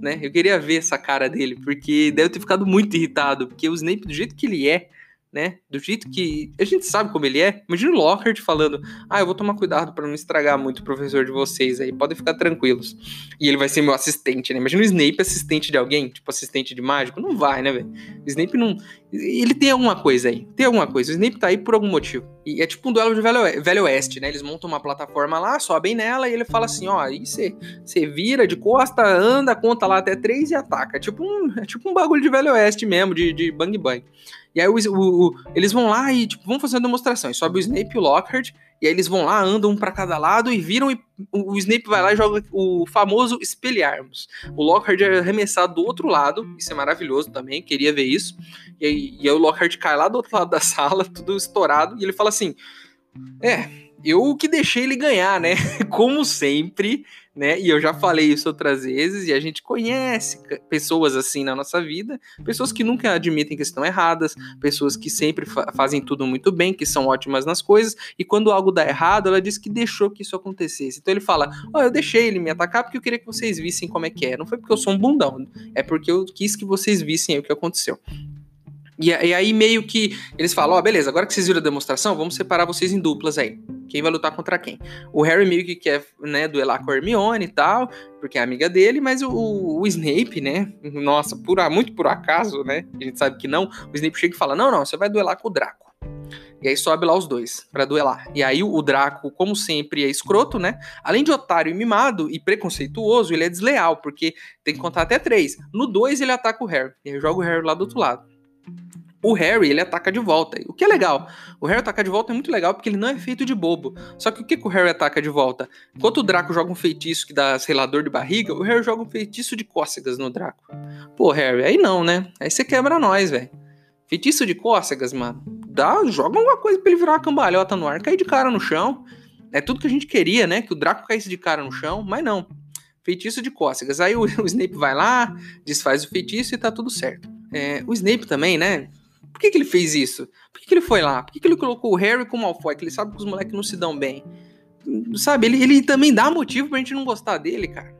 né? 0.00 0.18
Eu 0.22 0.32
queria 0.32 0.58
ver 0.58 0.76
essa 0.76 0.96
cara 0.96 1.28
dele, 1.28 1.56
porque 1.62 2.10
deve 2.10 2.30
ter 2.30 2.40
ficado 2.40 2.64
muito 2.64 2.96
irritado, 2.96 3.46
porque 3.46 3.68
o 3.68 3.74
Snape, 3.74 4.06
do 4.06 4.14
jeito 4.14 4.34
que 4.34 4.46
ele 4.46 4.66
é, 4.66 4.88
né? 5.34 5.58
Do 5.68 5.80
jeito 5.80 6.08
que 6.08 6.52
a 6.60 6.64
gente 6.64 6.86
sabe 6.86 7.12
como 7.12 7.26
ele 7.26 7.40
é. 7.40 7.64
Imagina 7.68 7.90
o 7.90 7.96
Lockhart 7.96 8.40
falando: 8.40 8.80
Ah, 9.10 9.18
eu 9.18 9.26
vou 9.26 9.34
tomar 9.34 9.54
cuidado 9.54 9.92
para 9.92 10.06
não 10.06 10.14
estragar 10.14 10.56
muito 10.56 10.78
o 10.78 10.84
professor 10.84 11.24
de 11.24 11.32
vocês 11.32 11.80
aí, 11.80 11.92
podem 11.92 12.16
ficar 12.16 12.34
tranquilos. 12.34 12.96
E 13.40 13.48
ele 13.48 13.56
vai 13.56 13.68
ser 13.68 13.82
meu 13.82 13.92
assistente, 13.92 14.54
né? 14.54 14.60
Imagina 14.60 14.80
o 14.80 14.84
Snape 14.84 15.16
assistente 15.18 15.72
de 15.72 15.76
alguém, 15.76 16.08
tipo 16.08 16.30
assistente 16.30 16.72
de 16.72 16.80
mágico. 16.80 17.20
Não 17.20 17.36
vai, 17.36 17.60
né, 17.60 17.72
velho? 17.72 17.92
Snape 18.24 18.56
não. 18.56 18.76
Ele 19.12 19.54
tem 19.54 19.72
alguma 19.72 19.96
coisa 19.96 20.28
aí. 20.28 20.46
Tem 20.54 20.66
alguma 20.66 20.86
coisa. 20.86 21.10
O 21.10 21.14
Snape 21.14 21.38
tá 21.38 21.48
aí 21.48 21.58
por 21.58 21.74
algum 21.74 21.88
motivo. 21.88 22.24
E 22.46 22.62
é 22.62 22.66
tipo 22.66 22.88
um 22.88 22.92
duelo 22.92 23.14
de 23.14 23.20
Velho, 23.20 23.62
Velho 23.62 23.84
Oeste, 23.84 24.20
né? 24.20 24.28
Eles 24.28 24.42
montam 24.42 24.68
uma 24.68 24.78
plataforma 24.78 25.38
lá, 25.38 25.58
sobem 25.58 25.94
nela 25.94 26.28
e 26.28 26.32
ele 26.32 26.44
fala 26.44 26.66
assim: 26.66 26.86
ó, 26.86 27.00
aí 27.00 27.24
você 27.24 28.06
vira 28.06 28.46
de 28.46 28.54
costa, 28.54 29.02
anda, 29.04 29.56
conta 29.56 29.86
lá 29.86 29.98
até 29.98 30.14
três 30.14 30.50
e 30.50 30.54
ataca. 30.54 30.96
É 30.96 31.00
tipo 31.00 31.24
um, 31.24 31.52
é 31.58 31.64
tipo 31.64 31.88
um 31.88 31.94
bagulho 31.94 32.22
de 32.22 32.28
Velho 32.28 32.52
Oeste 32.52 32.86
mesmo, 32.86 33.14
de, 33.14 33.32
de 33.32 33.50
bang 33.50 33.76
bang. 33.78 34.04
E 34.54 34.60
aí 34.60 34.68
o, 34.68 34.74
o, 34.74 35.26
o, 35.26 35.34
eles 35.54 35.72
vão 35.72 35.88
lá 35.88 36.12
e 36.12 36.26
tipo, 36.26 36.44
vão 36.46 36.60
fazer 36.60 36.76
uma 36.76 36.82
demonstração. 36.82 37.30
E 37.30 37.34
sobe 37.34 37.58
o 37.58 37.60
Snape 37.60 37.94
e 37.94 37.98
o 37.98 38.00
Lockhart. 38.00 38.52
E 38.80 38.86
aí 38.86 38.92
eles 38.92 39.08
vão 39.08 39.24
lá, 39.24 39.42
andam 39.42 39.70
um 39.70 39.76
para 39.76 39.90
cada 39.90 40.16
lado 40.18 40.52
e 40.52 40.58
viram. 40.58 40.90
E 40.90 41.00
o, 41.32 41.52
o, 41.52 41.58
Snape 41.58 41.88
vai 41.88 42.02
lá 42.02 42.12
e 42.12 42.16
joga 42.16 42.44
o 42.52 42.84
famoso 42.86 43.38
espelharmos. 43.40 44.28
O 44.56 44.62
Lockhart 44.62 45.00
é 45.00 45.18
arremessado 45.18 45.74
do 45.74 45.84
outro 45.84 46.06
lado. 46.06 46.46
Isso 46.58 46.70
é 46.70 46.74
maravilhoso 46.74 47.30
também, 47.30 47.62
queria 47.62 47.92
ver 47.92 48.04
isso. 48.04 48.36
E 48.80 48.86
aí, 48.86 49.16
e 49.20 49.28
aí 49.28 49.34
o 49.34 49.38
Lockhart 49.38 49.76
cai 49.78 49.96
lá 49.96 50.08
do 50.08 50.16
outro 50.16 50.36
lado 50.36 50.50
da 50.50 50.60
sala, 50.60 51.04
tudo 51.08 51.36
estourado. 51.36 51.98
E 51.98 52.04
ele 52.04 52.12
fala 52.12 52.28
assim: 52.28 52.54
É, 53.42 53.83
eu 54.04 54.36
que 54.36 54.48
deixei 54.48 54.84
ele 54.84 54.96
ganhar, 54.96 55.40
né? 55.40 55.54
Como 55.90 56.24
sempre 56.24 57.04
né? 57.34 57.58
E 57.60 57.68
eu 57.68 57.80
já 57.80 57.92
falei 57.92 58.26
isso 58.26 58.48
outras 58.48 58.84
vezes, 58.84 59.26
e 59.26 59.32
a 59.32 59.40
gente 59.40 59.62
conhece 59.62 60.38
pessoas 60.68 61.16
assim 61.16 61.42
na 61.42 61.56
nossa 61.56 61.82
vida, 61.82 62.20
pessoas 62.44 62.70
que 62.70 62.84
nunca 62.84 63.12
admitem 63.12 63.56
que 63.56 63.62
estão 63.62 63.84
erradas, 63.84 64.34
pessoas 64.60 64.96
que 64.96 65.10
sempre 65.10 65.44
fa 65.44 65.72
fazem 65.74 66.00
tudo 66.00 66.26
muito 66.26 66.52
bem, 66.52 66.72
que 66.72 66.86
são 66.86 67.06
ótimas 67.06 67.44
nas 67.44 67.60
coisas, 67.60 67.96
e 68.18 68.24
quando 68.24 68.52
algo 68.52 68.70
dá 68.70 68.86
errado, 68.86 69.28
ela 69.28 69.40
diz 69.40 69.58
que 69.58 69.68
deixou 69.68 70.10
que 70.10 70.22
isso 70.22 70.36
acontecesse. 70.36 71.00
Então 71.00 71.12
ele 71.12 71.20
fala: 71.20 71.50
Ó, 71.72 71.80
oh, 71.80 71.82
eu 71.82 71.90
deixei 71.90 72.26
ele 72.28 72.38
me 72.38 72.50
atacar 72.50 72.84
porque 72.84 72.96
eu 72.96 73.02
queria 73.02 73.18
que 73.18 73.26
vocês 73.26 73.58
vissem 73.58 73.88
como 73.88 74.06
é 74.06 74.10
que 74.10 74.26
é. 74.26 74.36
Não 74.36 74.46
foi 74.46 74.58
porque 74.58 74.72
eu 74.72 74.76
sou 74.76 74.92
um 74.92 74.98
bundão, 74.98 75.46
é 75.74 75.82
porque 75.82 76.10
eu 76.10 76.24
quis 76.24 76.54
que 76.54 76.64
vocês 76.64 77.02
vissem 77.02 77.38
o 77.38 77.42
que 77.42 77.52
aconteceu. 77.52 77.98
E, 78.96 79.08
e, 79.08 79.34
aí 79.34 79.52
meio 79.52 79.82
que 79.82 80.16
eles 80.38 80.54
falam, 80.54 80.76
ó, 80.76 80.78
oh, 80.78 80.82
beleza, 80.82 81.10
agora 81.10 81.26
que 81.26 81.34
vocês 81.34 81.48
viram 81.48 81.58
a 81.58 81.62
demonstração, 81.62 82.16
vamos 82.16 82.36
separar 82.36 82.64
vocês 82.64 82.92
em 82.92 83.00
duplas 83.00 83.38
aí. 83.38 83.58
Quem 83.88 84.02
vai 84.02 84.10
lutar 84.10 84.34
contra 84.34 84.58
quem? 84.58 84.78
O 85.12 85.22
Harry 85.22 85.46
meio 85.46 85.64
que 85.64 85.76
quer, 85.76 86.04
né, 86.20 86.48
duelar 86.48 86.84
com 86.84 86.90
a 86.90 86.96
Hermione 86.96 87.44
e 87.44 87.48
tal, 87.48 87.88
porque 88.20 88.38
é 88.38 88.42
amiga 88.42 88.68
dele, 88.68 89.00
mas 89.00 89.22
o, 89.22 89.30
o 89.30 89.86
Snape, 89.86 90.40
né, 90.40 90.72
nossa, 90.82 91.36
por, 91.36 91.58
muito 91.70 91.92
por 91.94 92.06
acaso, 92.06 92.64
né, 92.64 92.86
a 93.00 93.04
gente 93.04 93.18
sabe 93.18 93.38
que 93.38 93.48
não, 93.48 93.64
o 93.64 93.94
Snape 93.94 94.18
chega 94.18 94.34
e 94.34 94.38
fala, 94.38 94.54
não, 94.56 94.70
não, 94.70 94.84
você 94.84 94.96
vai 94.96 95.08
duelar 95.08 95.38
com 95.38 95.48
o 95.48 95.52
Draco. 95.52 95.84
E 96.62 96.68
aí 96.68 96.76
sobe 96.78 97.04
lá 97.04 97.14
os 97.14 97.28
dois 97.28 97.68
para 97.70 97.84
duelar. 97.84 98.26
E 98.34 98.42
aí 98.42 98.62
o 98.62 98.80
Draco, 98.80 99.30
como 99.30 99.54
sempre, 99.54 100.02
é 100.02 100.08
escroto, 100.08 100.58
né? 100.58 100.78
Além 101.02 101.22
de 101.22 101.30
otário 101.30 101.70
e 101.70 101.74
mimado 101.74 102.30
e 102.30 102.40
preconceituoso, 102.40 103.34
ele 103.34 103.44
é 103.44 103.50
desleal, 103.50 103.98
porque 103.98 104.34
tem 104.62 104.72
que 104.72 104.80
contar 104.80 105.02
até 105.02 105.18
três. 105.18 105.58
No 105.74 105.86
dois 105.86 106.22
ele 106.22 106.32
ataca 106.32 106.64
o 106.64 106.66
Harry. 106.66 106.92
E 107.04 107.10
aí 107.10 107.20
joga 107.20 107.38
o 107.38 107.42
Harry 107.42 107.62
lá 107.62 107.74
do 107.74 107.82
outro 107.82 107.98
lado 107.98 108.34
o 109.24 109.32
Harry, 109.32 109.70
ele 109.70 109.80
ataca 109.80 110.12
de 110.12 110.20
volta. 110.20 110.60
O 110.68 110.74
que 110.74 110.84
é 110.84 110.86
legal. 110.86 111.26
O 111.58 111.66
Harry 111.66 111.80
atacar 111.80 112.04
de 112.04 112.10
volta 112.10 112.30
é 112.30 112.34
muito 112.34 112.50
legal 112.50 112.74
porque 112.74 112.90
ele 112.90 112.98
não 112.98 113.08
é 113.08 113.18
feito 113.18 113.42
de 113.42 113.54
bobo. 113.54 113.94
Só 114.18 114.30
que 114.30 114.42
o 114.42 114.44
que, 114.44 114.54
que 114.54 114.66
o 114.66 114.68
Harry 114.68 114.90
ataca 114.90 115.22
de 115.22 115.30
volta? 115.30 115.66
Enquanto 115.96 116.18
o 116.18 116.22
Draco 116.22 116.52
joga 116.52 116.70
um 116.70 116.74
feitiço 116.74 117.26
que 117.26 117.32
dá, 117.32 117.58
sei 117.58 117.74
lá, 117.74 117.86
dor 117.86 118.02
de 118.02 118.10
barriga, 118.10 118.52
o 118.52 118.62
Harry 118.62 118.82
joga 118.82 119.02
um 119.02 119.08
feitiço 119.08 119.56
de 119.56 119.64
cócegas 119.64 120.18
no 120.18 120.28
Draco. 120.28 120.62
Pô, 121.16 121.30
Harry, 121.32 121.64
aí 121.64 121.78
não, 121.78 122.04
né? 122.04 122.30
Aí 122.38 122.50
você 122.50 122.62
quebra 122.62 122.98
nós, 122.98 123.30
velho. 123.30 123.48
Feitiço 124.06 124.44
de 124.44 124.54
cócegas, 124.54 125.14
mano. 125.14 125.42
Dá, 125.66 126.04
joga 126.04 126.38
alguma 126.38 126.58
coisa 126.58 126.78
pra 126.78 126.90
ele 126.90 127.00
virar 127.00 127.12
uma 127.12 127.20
cambalhota 127.20 127.74
no 127.74 127.88
ar, 127.88 128.02
cair 128.02 128.18
de 128.18 128.26
cara 128.26 128.50
no 128.50 128.60
chão. 128.60 129.06
É 129.50 129.62
tudo 129.62 129.80
que 129.80 129.86
a 129.86 129.90
gente 129.90 130.06
queria, 130.06 130.46
né? 130.46 130.60
Que 130.60 130.74
o 130.74 130.76
Draco 130.76 131.06
caísse 131.06 131.30
de 131.30 131.38
cara 131.38 131.64
no 131.64 131.72
chão, 131.72 132.02
mas 132.02 132.22
não. 132.22 132.46
Feitiço 133.02 133.40
de 133.40 133.50
cócegas. 133.50 134.00
Aí 134.00 134.14
o, 134.14 134.20
o 134.42 134.46
Snape 134.46 134.74
vai 134.74 134.94
lá, 134.94 135.34
desfaz 135.64 136.04
o 136.04 136.10
feitiço 136.10 136.54
e 136.54 136.58
tá 136.58 136.70
tudo 136.70 136.90
certo. 136.90 137.32
É, 137.50 137.82
o 137.86 137.94
Snape 137.94 138.26
também, 138.26 138.58
né? 138.58 138.90
Por 139.34 139.40
que, 139.40 139.50
que 139.50 139.58
ele 139.58 139.64
fez 139.64 139.96
isso? 139.96 140.28
Por 140.52 140.60
que, 140.60 140.66
que 140.68 140.74
ele 140.74 140.80
foi 140.80 141.02
lá? 141.02 141.24
Por 141.24 141.32
que, 141.32 141.40
que 141.40 141.48
ele 141.48 141.56
colocou 141.56 141.92
o 141.92 141.96
Harry 141.96 142.24
com 142.24 142.36
o 142.36 142.40
Malfoy? 142.40 142.76
Que 142.76 142.84
ele 142.84 142.90
sabe 142.92 143.10
que 143.10 143.16
os 143.16 143.24
moleques 143.24 143.52
não 143.52 143.64
se 143.64 143.76
dão 143.76 143.98
bem. 143.98 144.22
Sabe, 145.16 145.48
ele, 145.48 145.60
ele 145.60 145.82
também 145.82 146.14
dá 146.14 146.30
motivo 146.30 146.68
pra 146.68 146.78
gente 146.78 146.94
não 146.94 147.04
gostar 147.04 147.38
dele, 147.38 147.66
cara. 147.66 147.92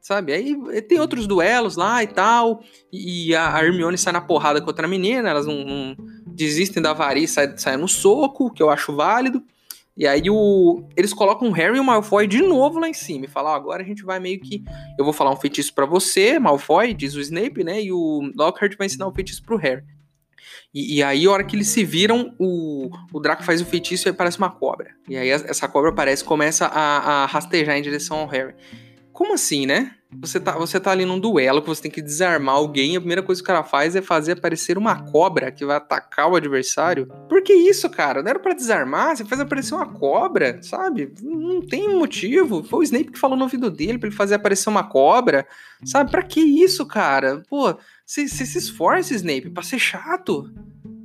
Sabe? 0.00 0.32
Aí 0.32 0.54
tem 0.82 1.00
outros 1.00 1.26
duelos 1.26 1.74
lá 1.74 2.04
e 2.04 2.06
tal. 2.06 2.62
E 2.92 3.34
a 3.34 3.60
Hermione 3.60 3.98
sai 3.98 4.12
na 4.12 4.20
porrada 4.20 4.60
com 4.60 4.68
outra 4.68 4.86
menina. 4.86 5.28
Elas 5.28 5.44
não, 5.44 5.64
não 5.64 5.96
desistem 6.24 6.80
da 6.80 6.92
varia 6.92 7.24
e 7.24 7.28
saem, 7.28 7.58
saem 7.58 7.76
no 7.76 7.88
soco, 7.88 8.52
que 8.52 8.62
eu 8.62 8.70
acho 8.70 8.94
válido. 8.94 9.42
E 9.96 10.06
aí 10.06 10.30
o, 10.30 10.84
eles 10.96 11.12
colocam 11.12 11.48
o 11.48 11.52
Harry 11.52 11.78
e 11.78 11.80
o 11.80 11.84
Malfoy 11.84 12.28
de 12.28 12.40
novo 12.40 12.78
lá 12.78 12.88
em 12.88 12.94
cima 12.94 13.24
e 13.24 13.28
falam: 13.28 13.50
oh, 13.50 13.56
agora 13.56 13.82
a 13.82 13.86
gente 13.86 14.04
vai 14.04 14.20
meio 14.20 14.38
que. 14.38 14.62
Eu 14.96 15.04
vou 15.04 15.12
falar 15.12 15.32
um 15.32 15.36
feitiço 15.36 15.74
para 15.74 15.84
você, 15.84 16.38
Malfoy, 16.38 16.94
diz 16.94 17.16
o 17.16 17.20
Snape, 17.20 17.64
né? 17.64 17.82
E 17.82 17.92
o 17.92 18.30
Lockhart 18.36 18.76
vai 18.78 18.86
ensinar 18.86 19.08
um 19.08 19.12
feitiço 19.12 19.42
pro 19.42 19.56
Harry. 19.56 19.82
E, 20.74 20.96
e, 20.98 21.02
aí, 21.02 21.26
a 21.26 21.30
hora 21.30 21.44
que 21.44 21.56
eles 21.56 21.68
se 21.68 21.84
viram, 21.84 22.34
o, 22.38 22.90
o 23.12 23.20
Draco 23.20 23.42
faz 23.42 23.60
o 23.60 23.66
feitiço 23.66 24.08
e 24.08 24.12
parece 24.12 24.38
uma 24.38 24.50
cobra. 24.50 24.90
E 25.08 25.16
aí, 25.16 25.28
essa 25.28 25.68
cobra 25.68 25.90
aparece 25.90 26.24
começa 26.24 26.66
a, 26.66 27.22
a 27.22 27.26
rastejar 27.26 27.76
em 27.76 27.82
direção 27.82 28.18
ao 28.18 28.26
Harry. 28.26 28.54
Como 29.12 29.34
assim, 29.34 29.66
né? 29.66 29.96
Você 30.18 30.40
tá, 30.40 30.52
você 30.52 30.80
tá 30.80 30.90
ali 30.90 31.04
num 31.04 31.20
duelo 31.20 31.62
que 31.62 31.68
você 31.68 31.82
tem 31.82 31.90
que 31.90 32.02
desarmar 32.02 32.56
alguém, 32.56 32.96
a 32.96 33.00
primeira 33.00 33.22
coisa 33.22 33.40
que 33.40 33.44
o 33.44 33.46
cara 33.46 33.62
faz 33.62 33.94
é 33.94 34.02
fazer 34.02 34.32
aparecer 34.32 34.76
uma 34.76 35.04
cobra 35.04 35.52
que 35.52 35.64
vai 35.64 35.76
atacar 35.76 36.28
o 36.28 36.34
adversário. 36.34 37.06
Por 37.28 37.42
que 37.42 37.52
isso, 37.52 37.88
cara? 37.88 38.20
Não 38.20 38.30
era 38.30 38.40
pra 38.40 38.52
desarmar, 38.52 39.16
você 39.16 39.24
faz 39.24 39.40
aparecer 39.40 39.74
uma 39.74 39.86
cobra, 39.86 40.60
sabe? 40.62 41.12
Não 41.22 41.60
tem 41.60 41.88
motivo. 41.94 42.64
Foi 42.64 42.80
o 42.80 42.82
Snape 42.82 43.12
que 43.12 43.18
falou 43.18 43.36
no 43.36 43.44
ouvido 43.44 43.70
dele 43.70 43.98
pra 43.98 44.08
ele 44.08 44.16
fazer 44.16 44.34
aparecer 44.34 44.68
uma 44.68 44.82
cobra, 44.82 45.46
sabe? 45.84 46.10
Pra 46.10 46.22
que 46.24 46.40
isso, 46.40 46.84
cara? 46.86 47.42
Pô, 47.48 47.76
você 48.10 48.26
se 48.26 48.58
esforça, 48.58 49.14
Snape, 49.14 49.50
pra 49.50 49.62
ser 49.62 49.78
chato. 49.78 50.52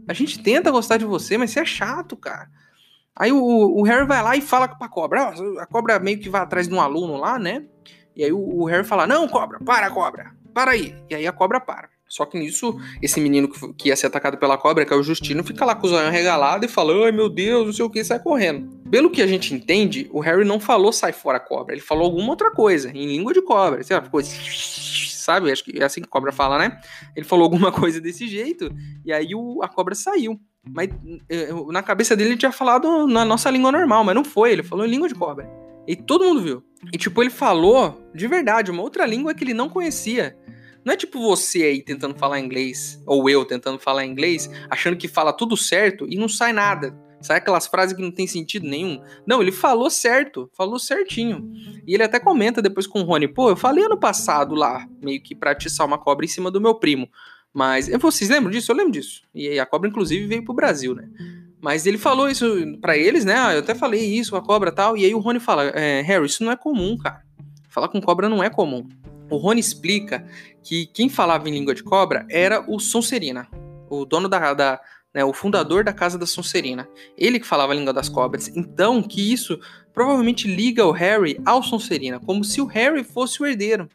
A 0.08 0.14
gente 0.14 0.42
tenta 0.42 0.72
gostar 0.72 0.98
de 0.98 1.06
você, 1.06 1.38
mas 1.38 1.52
você 1.52 1.60
é 1.60 1.66
chato, 1.66 2.18
cara. 2.18 2.50
Aí 3.16 3.32
o, 3.32 3.38
o 3.40 3.84
Harry 3.84 4.08
vai 4.08 4.24
lá 4.24 4.36
e 4.36 4.42
fala 4.42 4.68
pra 4.68 4.90
cobra. 4.90 5.34
A 5.60 5.68
cobra 5.68 6.00
meio 6.00 6.20
que 6.20 6.30
vai 6.30 6.42
atrás 6.42 6.68
de 6.68 6.74
um 6.74 6.82
aluno 6.82 7.16
lá, 7.16 7.38
né? 7.38 7.64
E 8.16 8.24
aí 8.24 8.34
o, 8.34 8.40
o 8.40 8.66
Harry 8.66 8.84
fala: 8.84 9.06
Não, 9.06 9.28
cobra, 9.28 9.60
para, 9.60 9.92
cobra, 9.92 10.32
para 10.52 10.72
aí. 10.72 10.96
E 11.08 11.14
aí 11.14 11.28
a 11.28 11.32
cobra 11.32 11.60
para. 11.60 11.90
Só 12.08 12.26
que 12.26 12.40
nisso, 12.40 12.80
esse 13.02 13.22
menino 13.22 13.50
que, 13.50 13.74
que 13.74 13.90
ia 13.90 13.96
ser 13.96 14.08
atacado 14.08 14.38
pela 14.38 14.58
cobra, 14.58 14.86
que 14.86 14.94
é 14.94 14.96
o 14.96 15.04
Justino, 15.04 15.44
fica 15.44 15.64
lá 15.64 15.76
com 15.76 15.86
o 15.86 15.90
zoião 15.90 16.12
regalado 16.12 16.66
e 16.66 16.68
fala: 16.68 17.06
Ai 17.06 17.12
meu 17.12 17.30
Deus, 17.30 17.68
não 17.68 17.74
sei 17.74 17.86
o 17.86 17.90
que, 17.90 18.04
sai 18.04 18.20
correndo. 18.20 18.68
Pelo 18.90 19.12
que 19.12 19.22
a 19.22 19.28
gente 19.28 19.54
entende, 19.54 20.10
o 20.12 20.20
Harry 20.22 20.44
não 20.44 20.60
falou 20.60 20.92
sai 20.92 21.12
fora 21.12 21.40
cobra, 21.40 21.76
ele 21.76 21.82
falou 21.82 22.06
alguma 22.06 22.32
outra 22.32 22.50
coisa, 22.50 22.90
em 22.90 23.06
língua 23.06 23.32
de 23.32 23.44
cobra. 23.44 23.84
Sei 23.84 23.96
lá, 23.96 24.02
ficou 24.02 24.22
sabe? 25.26 25.52
Acho 25.52 25.64
que 25.64 25.78
é 25.82 25.84
assim 25.84 26.02
que 26.02 26.08
a 26.08 26.10
cobra 26.10 26.32
fala, 26.32 26.58
né? 26.58 26.80
Ele 27.16 27.26
falou 27.26 27.44
alguma 27.44 27.72
coisa 27.74 28.00
desse 28.00 28.28
jeito, 28.28 28.70
e 29.04 29.12
aí 29.12 29.34
o, 29.36 29.62
a 29.64 29.68
cobra 29.68 29.96
saiu. 29.96 30.40
Mas 30.68 30.90
eh, 31.30 31.50
na 31.68 31.84
cabeça 31.84 32.16
dele 32.16 32.32
ele 32.32 32.38
tinha 32.38 32.52
falado 32.52 33.08
na 33.08 33.26
nossa 33.26 33.50
língua 33.50 33.72
normal, 33.72 34.04
mas 34.04 34.16
não 34.16 34.24
foi, 34.24 34.52
ele 34.52 34.64
falou 34.64 34.86
em 34.86 34.90
língua 34.90 35.08
de 35.08 35.16
cobra. 35.16 35.48
E 35.88 35.96
todo 35.96 36.26
mundo 36.26 36.42
viu. 36.42 36.64
E 36.92 36.98
tipo, 36.98 37.22
ele 37.22 37.30
falou 37.30 38.10
de 38.14 38.28
verdade 38.28 38.72
uma 38.72 38.82
outra 38.82 39.06
língua 39.06 39.34
que 39.34 39.44
ele 39.44 39.54
não 39.54 39.70
conhecia. 39.70 40.36
Não 40.84 40.94
é 40.94 40.98
tipo 40.98 41.20
você 41.20 41.64
aí 41.64 41.82
tentando 41.82 42.18
falar 42.18 42.40
inglês, 42.40 43.02
ou 43.08 43.28
eu 43.28 43.44
tentando 43.44 43.80
falar 43.80 44.06
inglês, 44.06 44.50
achando 44.70 44.96
que 44.96 45.08
fala 45.08 45.34
tudo 45.34 45.58
certo 45.58 46.06
e 46.08 46.16
não 46.16 46.30
sai 46.30 46.54
nada. 46.54 46.96
Sai 47.26 47.38
aquelas 47.38 47.66
frases 47.66 47.96
que 47.96 48.02
não 48.04 48.12
tem 48.12 48.28
sentido 48.28 48.68
nenhum. 48.68 49.02
Não, 49.26 49.42
ele 49.42 49.52
falou 49.52 49.90
certo, 49.90 50.48
falou 50.54 50.78
certinho. 50.78 51.52
E 51.88 51.96
ele 51.96 52.04
até 52.04 52.20
comenta 52.20 52.62
depois 52.62 52.86
com 52.86 53.02
o 53.02 53.04
Rony, 53.04 53.28
pô, 53.28 53.50
eu 53.50 53.56
falei 53.56 53.84
ano 53.84 53.98
passado 53.98 54.54
lá, 54.54 54.88
meio 55.02 55.20
que 55.20 55.34
pra 55.34 55.52
atiçar 55.52 55.88
uma 55.88 55.98
cobra 55.98 56.24
em 56.24 56.30
cima 56.30 56.52
do 56.52 56.62
meu 56.62 56.76
primo. 56.76 57.10
Mas 57.52 57.90
vocês 58.00 58.30
lembram 58.30 58.52
disso? 58.52 58.72
Eu 58.72 58.76
lembro 58.76 58.92
disso. 58.92 59.24
E 59.34 59.60
a 59.60 59.66
cobra, 59.66 59.90
inclusive, 59.90 60.28
veio 60.28 60.46
pro 60.46 60.54
Brasil, 60.54 60.94
né? 60.94 61.10
Mas 61.60 61.88
ele 61.88 61.98
falou 61.98 62.30
isso 62.30 62.46
para 62.80 62.96
eles, 62.96 63.26
né? 63.26 63.36
Ah, 63.40 63.54
eu 63.54 63.60
até 63.62 63.74
falei 63.74 64.06
isso 64.06 64.36
a 64.36 64.42
cobra 64.42 64.72
tal. 64.72 64.96
E 64.96 65.04
aí 65.04 65.16
o 65.16 65.20
Rony 65.20 65.40
fala: 65.40 65.64
é, 65.70 66.02
Harry, 66.02 66.28
isso 66.28 66.44
não 66.44 66.52
é 66.52 66.56
comum, 66.56 66.96
cara. 66.96 67.24
Falar 67.70 67.88
com 67.88 68.00
cobra 68.00 68.30
não 68.30 68.44
é 68.44 68.52
comum. 68.52 68.88
O 69.32 69.38
Rony 69.38 69.62
explica 69.62 70.24
que 70.64 70.86
quem 70.86 71.10
falava 71.10 71.50
em 71.50 71.54
língua 71.54 71.74
de 71.74 71.82
cobra 71.82 72.28
era 72.30 72.64
o 72.70 72.80
Sonserina, 72.80 73.48
o 73.90 74.06
dono 74.06 74.30
da, 74.30 74.54
da 74.54 74.82
né, 75.16 75.24
o 75.24 75.32
fundador 75.32 75.86
da 75.86 75.94
casa 75.94 76.20
da 76.20 76.26
Sonserina. 76.26 76.90
Ele 77.18 77.40
que 77.40 77.48
falava 77.48 77.72
a 77.72 77.76
língua 77.76 77.94
das 77.94 78.10
cobras. 78.10 78.50
Então, 78.50 79.02
que 79.02 79.32
isso 79.32 79.58
provavelmente 79.94 80.46
liga 80.46 80.86
o 80.86 80.92
Harry 80.92 81.40
ao 81.46 81.64
Sonserina, 81.64 82.20
como 82.20 82.44
se 82.44 82.60
o 82.60 82.66
Harry 82.66 83.02
fosse 83.02 83.42
o 83.42 83.46
herdeiro. 83.46 83.88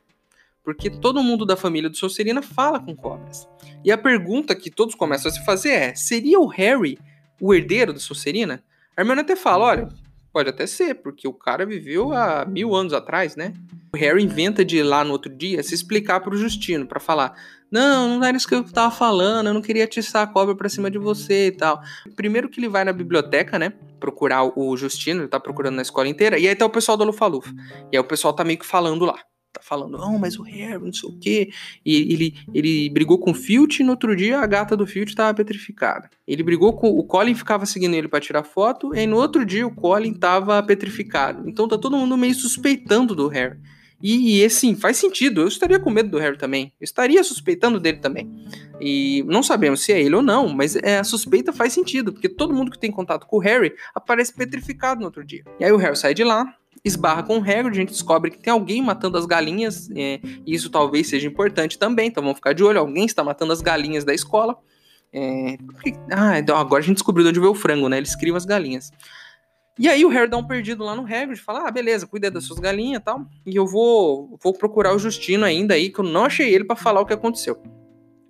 Porque 0.64 0.88
todo 0.88 1.22
mundo 1.22 1.44
da 1.44 1.56
família 1.56 1.90
do 1.90 1.96
Sonserina 1.96 2.40
fala 2.40 2.80
com 2.80 2.96
cobras. 2.96 3.46
E 3.84 3.92
a 3.92 3.98
pergunta 3.98 4.54
que 4.54 4.70
todos 4.70 4.94
começam 4.94 5.30
a 5.30 5.34
se 5.34 5.44
fazer 5.44 5.70
é: 5.70 5.94
seria 5.94 6.40
o 6.40 6.46
Harry 6.46 6.98
o 7.38 7.52
herdeiro 7.52 7.92
da 7.92 7.98
Sonserina? 7.98 8.62
A 8.96 9.02
Hermione 9.02 9.20
até 9.20 9.36
fala: 9.36 9.66
olha, 9.66 9.88
pode 10.32 10.48
até 10.48 10.66
ser, 10.66 10.96
porque 10.96 11.28
o 11.28 11.34
cara 11.34 11.66
viveu 11.66 12.14
há 12.14 12.46
mil 12.46 12.74
anos 12.74 12.94
atrás, 12.94 13.36
né? 13.36 13.52
O 13.92 13.96
Harry 13.96 14.22
inventa 14.22 14.64
de 14.64 14.78
ir 14.78 14.82
lá 14.82 15.04
no 15.04 15.12
outro 15.12 15.34
dia 15.34 15.62
se 15.62 15.74
explicar 15.74 16.20
pro 16.20 16.36
Justino, 16.36 16.86
para 16.86 17.00
falar: 17.00 17.34
não, 17.70 18.18
não 18.18 18.24
era 18.24 18.36
isso 18.36 18.48
que 18.48 18.54
eu 18.54 18.64
tava 18.64 18.94
falando, 18.94 19.46
eu 19.46 19.54
não 19.54 19.62
queria 19.62 19.84
atiçar 19.84 20.22
a 20.22 20.26
cobra 20.26 20.54
pra 20.54 20.68
cima 20.68 20.90
de 20.90 20.98
você 20.98 21.46
e 21.48 21.52
tal. 21.52 21.80
Primeiro 22.16 22.48
que 22.48 22.60
ele 22.60 22.68
vai 22.68 22.84
na 22.84 22.92
biblioteca, 22.92 23.58
né? 23.58 23.72
Procurar 23.98 24.44
o 24.58 24.76
Justino, 24.76 25.22
ele 25.22 25.28
tá 25.28 25.38
procurando 25.38 25.76
na 25.76 25.82
escola 25.82 26.08
inteira, 26.08 26.38
e 26.38 26.48
aí 26.48 26.54
tá 26.56 26.66
o 26.66 26.70
pessoal 26.70 26.96
do 26.96 27.04
Lufa-Lufa. 27.04 27.52
E 27.92 27.96
aí 27.96 28.00
o 28.00 28.04
pessoal 28.04 28.32
tá 28.32 28.42
meio 28.44 28.58
que 28.58 28.66
falando 28.66 29.04
lá. 29.04 29.18
Tá 29.52 29.60
falando, 29.60 29.98
não, 29.98 30.16
mas 30.16 30.38
o 30.38 30.42
Harry, 30.42 30.78
não 30.78 30.92
sei 30.92 31.08
o 31.08 31.18
quê. 31.18 31.50
E 31.84 32.12
ele, 32.12 32.34
ele 32.54 32.88
brigou 32.90 33.18
com 33.18 33.32
o 33.32 33.34
Filch 33.34 33.82
e 33.82 33.84
no 33.84 33.90
outro 33.90 34.14
dia 34.14 34.38
a 34.38 34.46
gata 34.46 34.76
do 34.76 34.86
Filch 34.86 35.12
tava 35.12 35.34
petrificada. 35.34 36.08
Ele 36.26 36.44
brigou 36.44 36.72
com. 36.74 36.88
O 36.88 37.02
Colin 37.02 37.34
ficava 37.34 37.66
seguindo 37.66 37.94
ele 37.94 38.06
para 38.06 38.20
tirar 38.20 38.44
foto, 38.44 38.94
e 38.94 39.06
no 39.08 39.16
outro 39.16 39.44
dia 39.44 39.66
o 39.66 39.74
Colin 39.74 40.14
tava 40.14 40.62
petrificado. 40.62 41.48
Então 41.48 41.66
tá 41.66 41.76
todo 41.76 41.96
mundo 41.96 42.16
meio 42.16 42.34
suspeitando 42.34 43.12
do 43.12 43.26
Harry. 43.26 43.58
E, 44.02 44.40
e 44.40 44.44
assim, 44.44 44.74
faz 44.74 44.96
sentido. 44.96 45.42
Eu 45.42 45.48
estaria 45.48 45.78
com 45.78 45.90
medo 45.90 46.10
do 46.10 46.18
Harry 46.18 46.38
também. 46.38 46.72
Eu 46.80 46.84
estaria 46.84 47.22
suspeitando 47.22 47.78
dele 47.78 47.98
também. 47.98 48.30
E 48.80 49.22
não 49.26 49.42
sabemos 49.42 49.82
se 49.82 49.92
é 49.92 50.00
ele 50.00 50.14
ou 50.14 50.22
não, 50.22 50.48
mas 50.48 50.74
é, 50.76 50.98
a 50.98 51.04
suspeita 51.04 51.52
faz 51.52 51.72
sentido, 51.72 52.12
porque 52.12 52.28
todo 52.28 52.54
mundo 52.54 52.70
que 52.70 52.78
tem 52.78 52.90
contato 52.90 53.26
com 53.26 53.36
o 53.36 53.40
Harry 53.40 53.74
aparece 53.94 54.34
petrificado 54.34 55.00
no 55.00 55.06
outro 55.06 55.22
dia. 55.22 55.44
E 55.58 55.64
aí 55.64 55.70
o 55.70 55.76
Harry 55.76 55.96
sai 55.96 56.14
de 56.14 56.24
lá, 56.24 56.46
esbarra 56.82 57.22
com 57.22 57.38
o 57.38 57.42
Hagrid, 57.42 57.68
a 57.68 57.74
gente 57.74 57.90
descobre 57.90 58.30
que 58.30 58.38
tem 58.38 58.50
alguém 58.50 58.82
matando 58.82 59.18
as 59.18 59.26
galinhas, 59.26 59.90
é, 59.94 60.18
e 60.46 60.54
isso 60.54 60.70
talvez 60.70 61.08
seja 61.08 61.26
importante 61.28 61.78
também, 61.78 62.08
então 62.08 62.22
vamos 62.22 62.36
ficar 62.36 62.54
de 62.54 62.64
olho, 62.64 62.78
alguém 62.78 63.04
está 63.04 63.22
matando 63.22 63.52
as 63.52 63.60
galinhas 63.60 64.02
da 64.02 64.14
escola. 64.14 64.56
É, 65.12 65.58
porque, 65.66 65.92
ah, 66.10 66.38
então 66.38 66.56
agora 66.56 66.82
a 66.82 66.86
gente 66.86 66.96
descobriu 66.96 67.24
de 67.24 67.30
onde 67.30 67.40
veio 67.40 67.52
o 67.52 67.54
frango, 67.54 67.88
né? 67.88 67.98
Eles 67.98 68.14
criam 68.14 68.36
as 68.36 68.44
galinhas. 68.44 68.92
E 69.80 69.88
aí 69.88 70.04
o 70.04 70.10
Harry 70.10 70.28
dá 70.28 70.36
um 70.36 70.46
perdido 70.46 70.84
lá 70.84 70.94
no 70.94 71.06
Hagrid, 71.06 71.40
fala, 71.40 71.66
ah, 71.66 71.70
beleza, 71.70 72.06
cuida 72.06 72.30
das 72.30 72.44
suas 72.44 72.58
galinhas 72.58 73.00
e 73.00 73.02
tal, 73.02 73.26
e 73.46 73.56
eu 73.56 73.66
vou, 73.66 74.38
vou 74.42 74.52
procurar 74.52 74.94
o 74.94 74.98
Justino 74.98 75.42
ainda 75.42 75.72
aí, 75.72 75.88
que 75.88 76.00
eu 76.00 76.04
não 76.04 76.26
achei 76.26 76.54
ele 76.54 76.64
para 76.64 76.76
falar 76.76 77.00
o 77.00 77.06
que 77.06 77.14
aconteceu. 77.14 77.58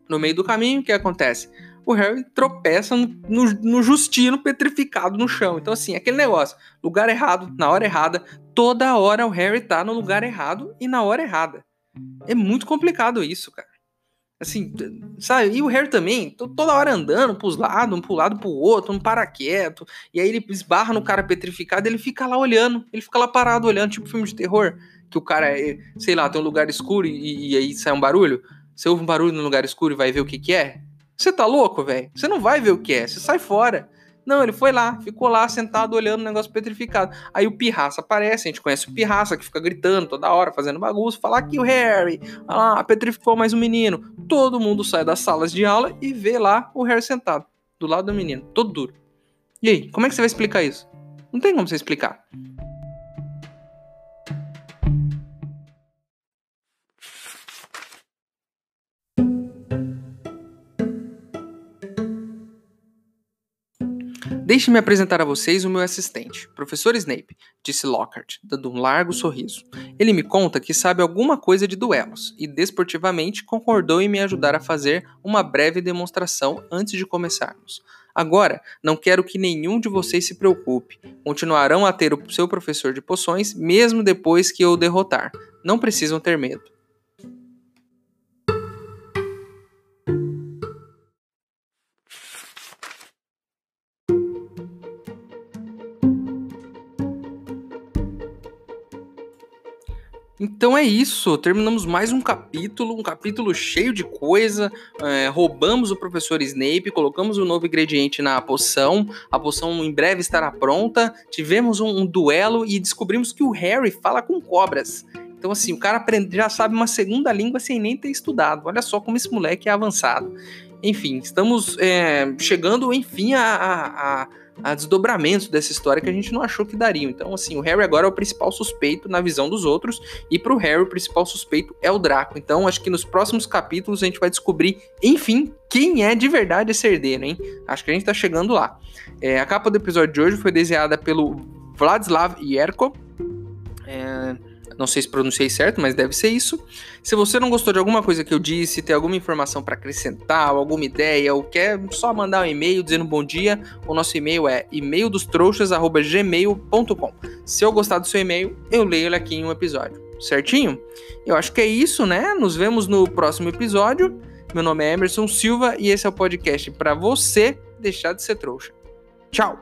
No 0.09 0.17
meio 0.17 0.33
do 0.33 0.45
caminho, 0.45 0.81
o 0.81 0.85
que 0.85 0.93
acontece? 0.93 1.51
O 1.85 1.93
Harry 1.93 2.23
tropeça 2.33 2.95
no, 2.95 3.09
no, 3.29 3.53
no, 3.63 3.83
Justino 3.83 4.39
petrificado 4.39 5.19
no 5.19 5.27
chão. 5.27 5.59
Então, 5.59 5.73
assim, 5.73 5.97
aquele 5.97 6.19
negócio, 6.19 6.57
lugar 6.81 7.09
errado, 7.09 7.53
na 7.59 7.69
hora 7.69 7.85
errada, 7.85 8.23
toda 8.55 8.97
hora 8.97 9.27
o 9.27 9.31
Harry 9.31 9.61
tá 9.61 9.83
no 9.83 9.93
lugar 9.93 10.23
errado 10.23 10.73
e 10.81 10.87
na 10.87 11.03
hora 11.03 11.23
errada. 11.23 11.65
É 12.29 12.35
muito 12.35 12.65
complicado 12.65 13.25
isso, 13.25 13.51
cara. 13.51 13.67
Assim, 14.41 14.73
sabe? 15.19 15.55
E 15.55 15.61
o 15.61 15.67
Harry 15.67 15.89
também, 15.89 16.31
toda 16.31 16.73
hora 16.73 16.95
andando 16.95 17.35
pros 17.35 17.59
lados, 17.59 17.99
um 17.99 18.01
pro 18.01 18.15
lado 18.15 18.39
pro 18.39 18.49
outro, 18.49 18.91
não 18.91 18.99
para 18.99 19.27
quieto. 19.27 19.87
E 20.15 20.21
aí 20.21 20.29
ele 20.31 20.43
esbarra 20.49 20.95
no 20.95 21.03
cara 21.03 21.23
petrificado, 21.23 21.87
ele 21.87 21.99
fica 21.99 22.27
lá 22.27 22.39
olhando, 22.39 22.83
ele 22.91 23.03
fica 23.03 23.19
lá 23.19 23.29
parado 23.29 23.67
olhando, 23.67 23.91
tipo 23.93 24.09
filme 24.09 24.27
de 24.27 24.35
terror, 24.35 24.79
que 25.11 25.19
o 25.19 25.21
cara, 25.21 25.47
é, 25.59 25.79
sei 25.99 26.15
lá, 26.15 26.27
tem 26.31 26.41
um 26.41 26.45
lugar 26.45 26.71
escuro 26.71 27.07
e, 27.07 27.51
e 27.51 27.57
aí 27.57 27.75
sai 27.75 27.93
um 27.93 28.01
barulho. 28.01 28.43
Você 28.75 28.89
ouve 28.89 29.03
um 29.03 29.07
barulho 29.07 29.35
no 29.35 29.43
lugar 29.43 29.63
escuro 29.63 29.93
e 29.93 29.97
vai 29.97 30.11
ver 30.11 30.21
o 30.21 30.25
que 30.25 30.39
que 30.39 30.55
é? 30.55 30.81
Você 31.15 31.31
tá 31.31 31.45
louco, 31.45 31.85
velho? 31.85 32.11
Você 32.15 32.27
não 32.27 32.41
vai 32.41 32.63
ver 32.63 32.71
o 32.71 32.79
que 32.79 32.95
é, 32.95 33.07
você 33.07 33.21
sai 33.21 33.39
fora. 33.39 33.90
Não, 34.25 34.43
ele 34.43 34.53
foi 34.53 34.73
lá, 34.73 35.01
ficou 35.01 35.29
lá 35.29 35.49
sentado 35.49 35.95
olhando 35.95 36.21
o 36.21 36.25
negócio 36.25 36.53
petrificado. 36.53 37.17
Aí 37.33 37.47
o 37.47 37.57
Pirraça 37.57 38.01
aparece, 38.01 38.49
a 38.49 38.51
gente 38.51 38.61
conhece 38.61 38.89
o 38.89 38.93
Pirraça 38.93 39.37
que 39.37 39.45
fica 39.45 39.61
gritando 39.61 40.07
toda 40.07 40.33
hora, 40.33 40.53
fazendo 40.53 40.79
bagunça, 40.79 41.19
fala 41.21 41.39
aqui 41.39 41.59
o 41.59 41.63
Harry, 41.63 42.21
olha 42.47 42.57
lá, 42.57 42.85
petrificou 42.85 43.37
mais 43.37 43.53
um 43.53 43.59
menino. 43.59 44.15
Todo 44.29 44.61
mundo 44.61 44.85
sai 44.85 45.05
das 45.05 45.21
salas 45.21 45.51
de 45.51 45.65
aula 45.65 45.97
e 46.01 46.13
vê 46.13 46.39
lá 46.39 46.71
o 46.75 46.85
Harry 46.85 47.03
sentado, 47.03 47.45
do 47.79 47.87
lado 47.87 48.07
do 48.07 48.15
menino, 48.15 48.43
todo 48.55 48.73
duro. 48.73 48.95
E 49.63 49.69
aí, 49.69 49.91
como 49.91 50.07
é 50.07 50.09
que 50.09 50.15
você 50.15 50.21
vai 50.21 50.27
explicar 50.27 50.63
isso? 50.63 50.89
Não 51.33 51.41
tem 51.41 51.55
como 51.55 51.67
você 51.67 51.77
explicar. 51.77 52.25
Deixe-me 64.51 64.81
apresentar 64.81 65.23
a 65.23 65.25
vocês 65.25 65.65
o 65.65 65.71
meu 65.71 65.81
assistente, 65.81 66.49
professor 66.57 66.97
Snape, 66.97 67.37
disse 67.63 67.87
Lockhart, 67.87 68.39
dando 68.43 68.69
um 68.69 68.81
largo 68.81 69.13
sorriso. 69.13 69.63
Ele 69.97 70.13
me 70.13 70.25
conta 70.25 70.59
que 70.59 70.75
sabe 70.75 71.01
alguma 71.03 71.39
coisa 71.39 71.69
de 71.69 71.77
duelos 71.77 72.35
e, 72.37 72.49
desportivamente, 72.49 73.45
concordou 73.45 74.03
em 74.03 74.09
me 74.09 74.19
ajudar 74.19 74.57
a 74.57 74.61
fazer 74.61 75.09
uma 75.23 75.45
breve 75.45 75.81
demonstração 75.81 76.65
antes 76.69 76.99
de 76.99 77.07
começarmos. 77.07 77.81
Agora, 78.13 78.61
não 78.83 78.97
quero 78.97 79.23
que 79.23 79.39
nenhum 79.39 79.79
de 79.79 79.89
vocês 79.89 80.27
se 80.27 80.35
preocupe. 80.35 80.99
Continuarão 81.25 81.87
a 81.87 81.93
ter 81.93 82.13
o 82.13 82.29
seu 82.29 82.49
professor 82.49 82.93
de 82.93 83.01
poções 83.01 83.55
mesmo 83.55 84.03
depois 84.03 84.51
que 84.51 84.65
eu 84.65 84.73
o 84.73 84.77
derrotar. 84.77 85.31
Não 85.65 85.79
precisam 85.79 86.19
ter 86.19 86.37
medo. 86.37 86.65
Então 100.61 100.77
é 100.77 100.83
isso, 100.83 101.39
terminamos 101.39 101.87
mais 101.87 102.13
um 102.13 102.21
capítulo, 102.21 102.95
um 102.95 103.03
capítulo 103.03 103.55
cheio 103.55 103.95
de 103.95 104.05
coisa. 104.05 104.71
É, 105.01 105.27
roubamos 105.29 105.91
o 105.91 105.97
professor 105.97 106.43
Snape, 106.43 106.91
colocamos 106.91 107.39
um 107.39 107.47
novo 107.47 107.67
ingrediente 107.67 108.21
na 108.21 108.39
poção. 108.43 109.09
A 109.31 109.39
poção 109.39 109.83
em 109.83 109.91
breve 109.91 110.21
estará 110.21 110.53
pronta. 110.53 111.15
Tivemos 111.31 111.81
um, 111.81 112.01
um 112.01 112.05
duelo 112.05 112.67
e 112.67 112.79
descobrimos 112.79 113.33
que 113.33 113.43
o 113.43 113.53
Harry 113.53 113.91
fala 113.91 114.21
com 114.21 114.39
cobras. 114.39 115.07
Então, 115.39 115.51
assim, 115.51 115.73
o 115.73 115.79
cara 115.79 115.97
aprende, 115.97 116.37
já 116.37 116.51
sabe 116.51 116.75
uma 116.75 116.87
segunda 116.87 117.33
língua 117.33 117.59
sem 117.59 117.81
nem 117.81 117.97
ter 117.97 118.11
estudado. 118.11 118.67
Olha 118.67 118.83
só 118.83 119.01
como 119.01 119.17
esse 119.17 119.33
moleque 119.33 119.67
é 119.67 119.73
avançado. 119.73 120.31
Enfim, 120.83 121.21
estamos 121.25 121.79
é, 121.79 122.35
chegando, 122.39 122.93
enfim, 122.93 123.33
a, 123.33 123.41
a, 123.41 124.23
a 124.23 124.29
a 124.63 124.75
desdobramentos 124.75 125.49
dessa 125.49 125.73
história 125.73 126.03
que 126.03 126.09
a 126.09 126.13
gente 126.13 126.33
não 126.33 126.43
achou 126.43 126.65
que 126.65 126.77
dariam. 126.77 127.11
Então, 127.11 127.33
assim, 127.35 127.57
o 127.57 127.61
Harry 127.61 127.83
agora 127.83 128.07
é 128.07 128.09
o 128.09 128.13
principal 128.13 128.51
suspeito 128.53 129.09
na 129.09 129.21
visão 129.21 129.49
dos 129.49 129.65
outros, 129.65 130.01
e 130.31 130.39
pro 130.39 130.57
Harry 130.57 130.83
o 130.83 130.87
principal 130.87 131.25
suspeito 131.27 131.75
é 131.83 131.91
o 131.91 131.99
Draco. 131.99 132.39
Então, 132.39 132.67
acho 132.67 132.83
que 132.83 132.91
nos 132.91 133.05
próximos 133.05 133.47
capítulos 133.47 134.03
a 134.03 134.07
gente 134.07 134.21
vai 134.21 134.31
descobrir, 134.31 134.79
enfim, 135.03 135.53
quem 135.69 136.05
é 136.05 136.15
de 136.15 136.29
verdade 136.29 136.71
esse 136.71 136.87
herdeiro, 136.87 137.25
hein? 137.25 137.39
Acho 137.67 137.85
que 137.85 137.91
a 137.91 137.95
gente 137.95 138.05
tá 138.05 138.15
chegando 138.15 138.53
lá. 138.53 138.79
É, 139.21 139.39
a 139.39 139.47
capa 139.47 139.71
do 139.71 139.77
episódio 139.77 140.13
de 140.13 140.21
hoje 140.21 140.37
foi 140.37 140.51
desenhada 140.51 140.99
pelo 140.99 141.37
Vladislav 141.77 142.37
Yerko. 142.43 142.93
É, 143.87 144.37
não 144.81 144.87
sei 144.87 145.03
se 145.03 145.09
pronunciei 145.09 145.51
certo, 145.51 145.79
mas 145.79 145.95
deve 145.95 146.17
ser 146.17 146.31
isso. 146.31 146.59
Se 147.03 147.15
você 147.15 147.39
não 147.39 147.51
gostou 147.51 147.71
de 147.71 147.79
alguma 147.79 148.03
coisa 148.03 148.25
que 148.25 148.33
eu 148.33 148.39
disse, 148.39 148.81
tem 148.81 148.97
alguma 148.97 149.15
informação 149.15 149.63
para 149.63 149.75
acrescentar, 149.75 150.49
alguma 150.49 150.87
ideia, 150.87 151.35
ou 151.35 151.45
quer 151.45 151.79
só 151.91 152.15
mandar 152.15 152.45
um 152.45 152.47
e-mail 152.47 152.83
dizendo 152.83 153.05
bom 153.05 153.23
dia, 153.23 153.61
o 153.87 153.93
nosso 153.93 154.17
e-mail 154.17 154.49
é 154.49 154.65
e-maildostrouxas@gmail.com. 154.73 157.13
Se 157.45 157.63
eu 157.63 157.71
gostar 157.71 157.99
do 157.99 158.09
seu 158.09 158.23
e-mail, 158.23 158.57
eu 158.73 158.85
leio 158.85 159.09
ele 159.09 159.17
aqui 159.17 159.37
em 159.37 159.45
um 159.45 159.51
episódio. 159.51 160.01
Certinho? 160.19 160.81
Eu 161.27 161.37
acho 161.37 161.53
que 161.53 161.61
é 161.61 161.67
isso, 161.67 162.07
né? 162.07 162.33
Nos 162.33 162.57
vemos 162.57 162.89
no 162.89 163.07
próximo 163.07 163.51
episódio. 163.51 164.19
Meu 164.55 164.63
nome 164.63 164.83
é 164.83 164.95
Emerson 164.95 165.29
Silva 165.29 165.77
e 165.79 165.91
esse 165.91 166.07
é 166.07 166.09
o 166.09 166.13
podcast 166.13 166.71
para 166.71 166.95
você 166.95 167.59
deixar 167.79 168.15
de 168.15 168.23
ser 168.23 168.37
trouxa. 168.37 168.73
Tchau. 169.31 169.59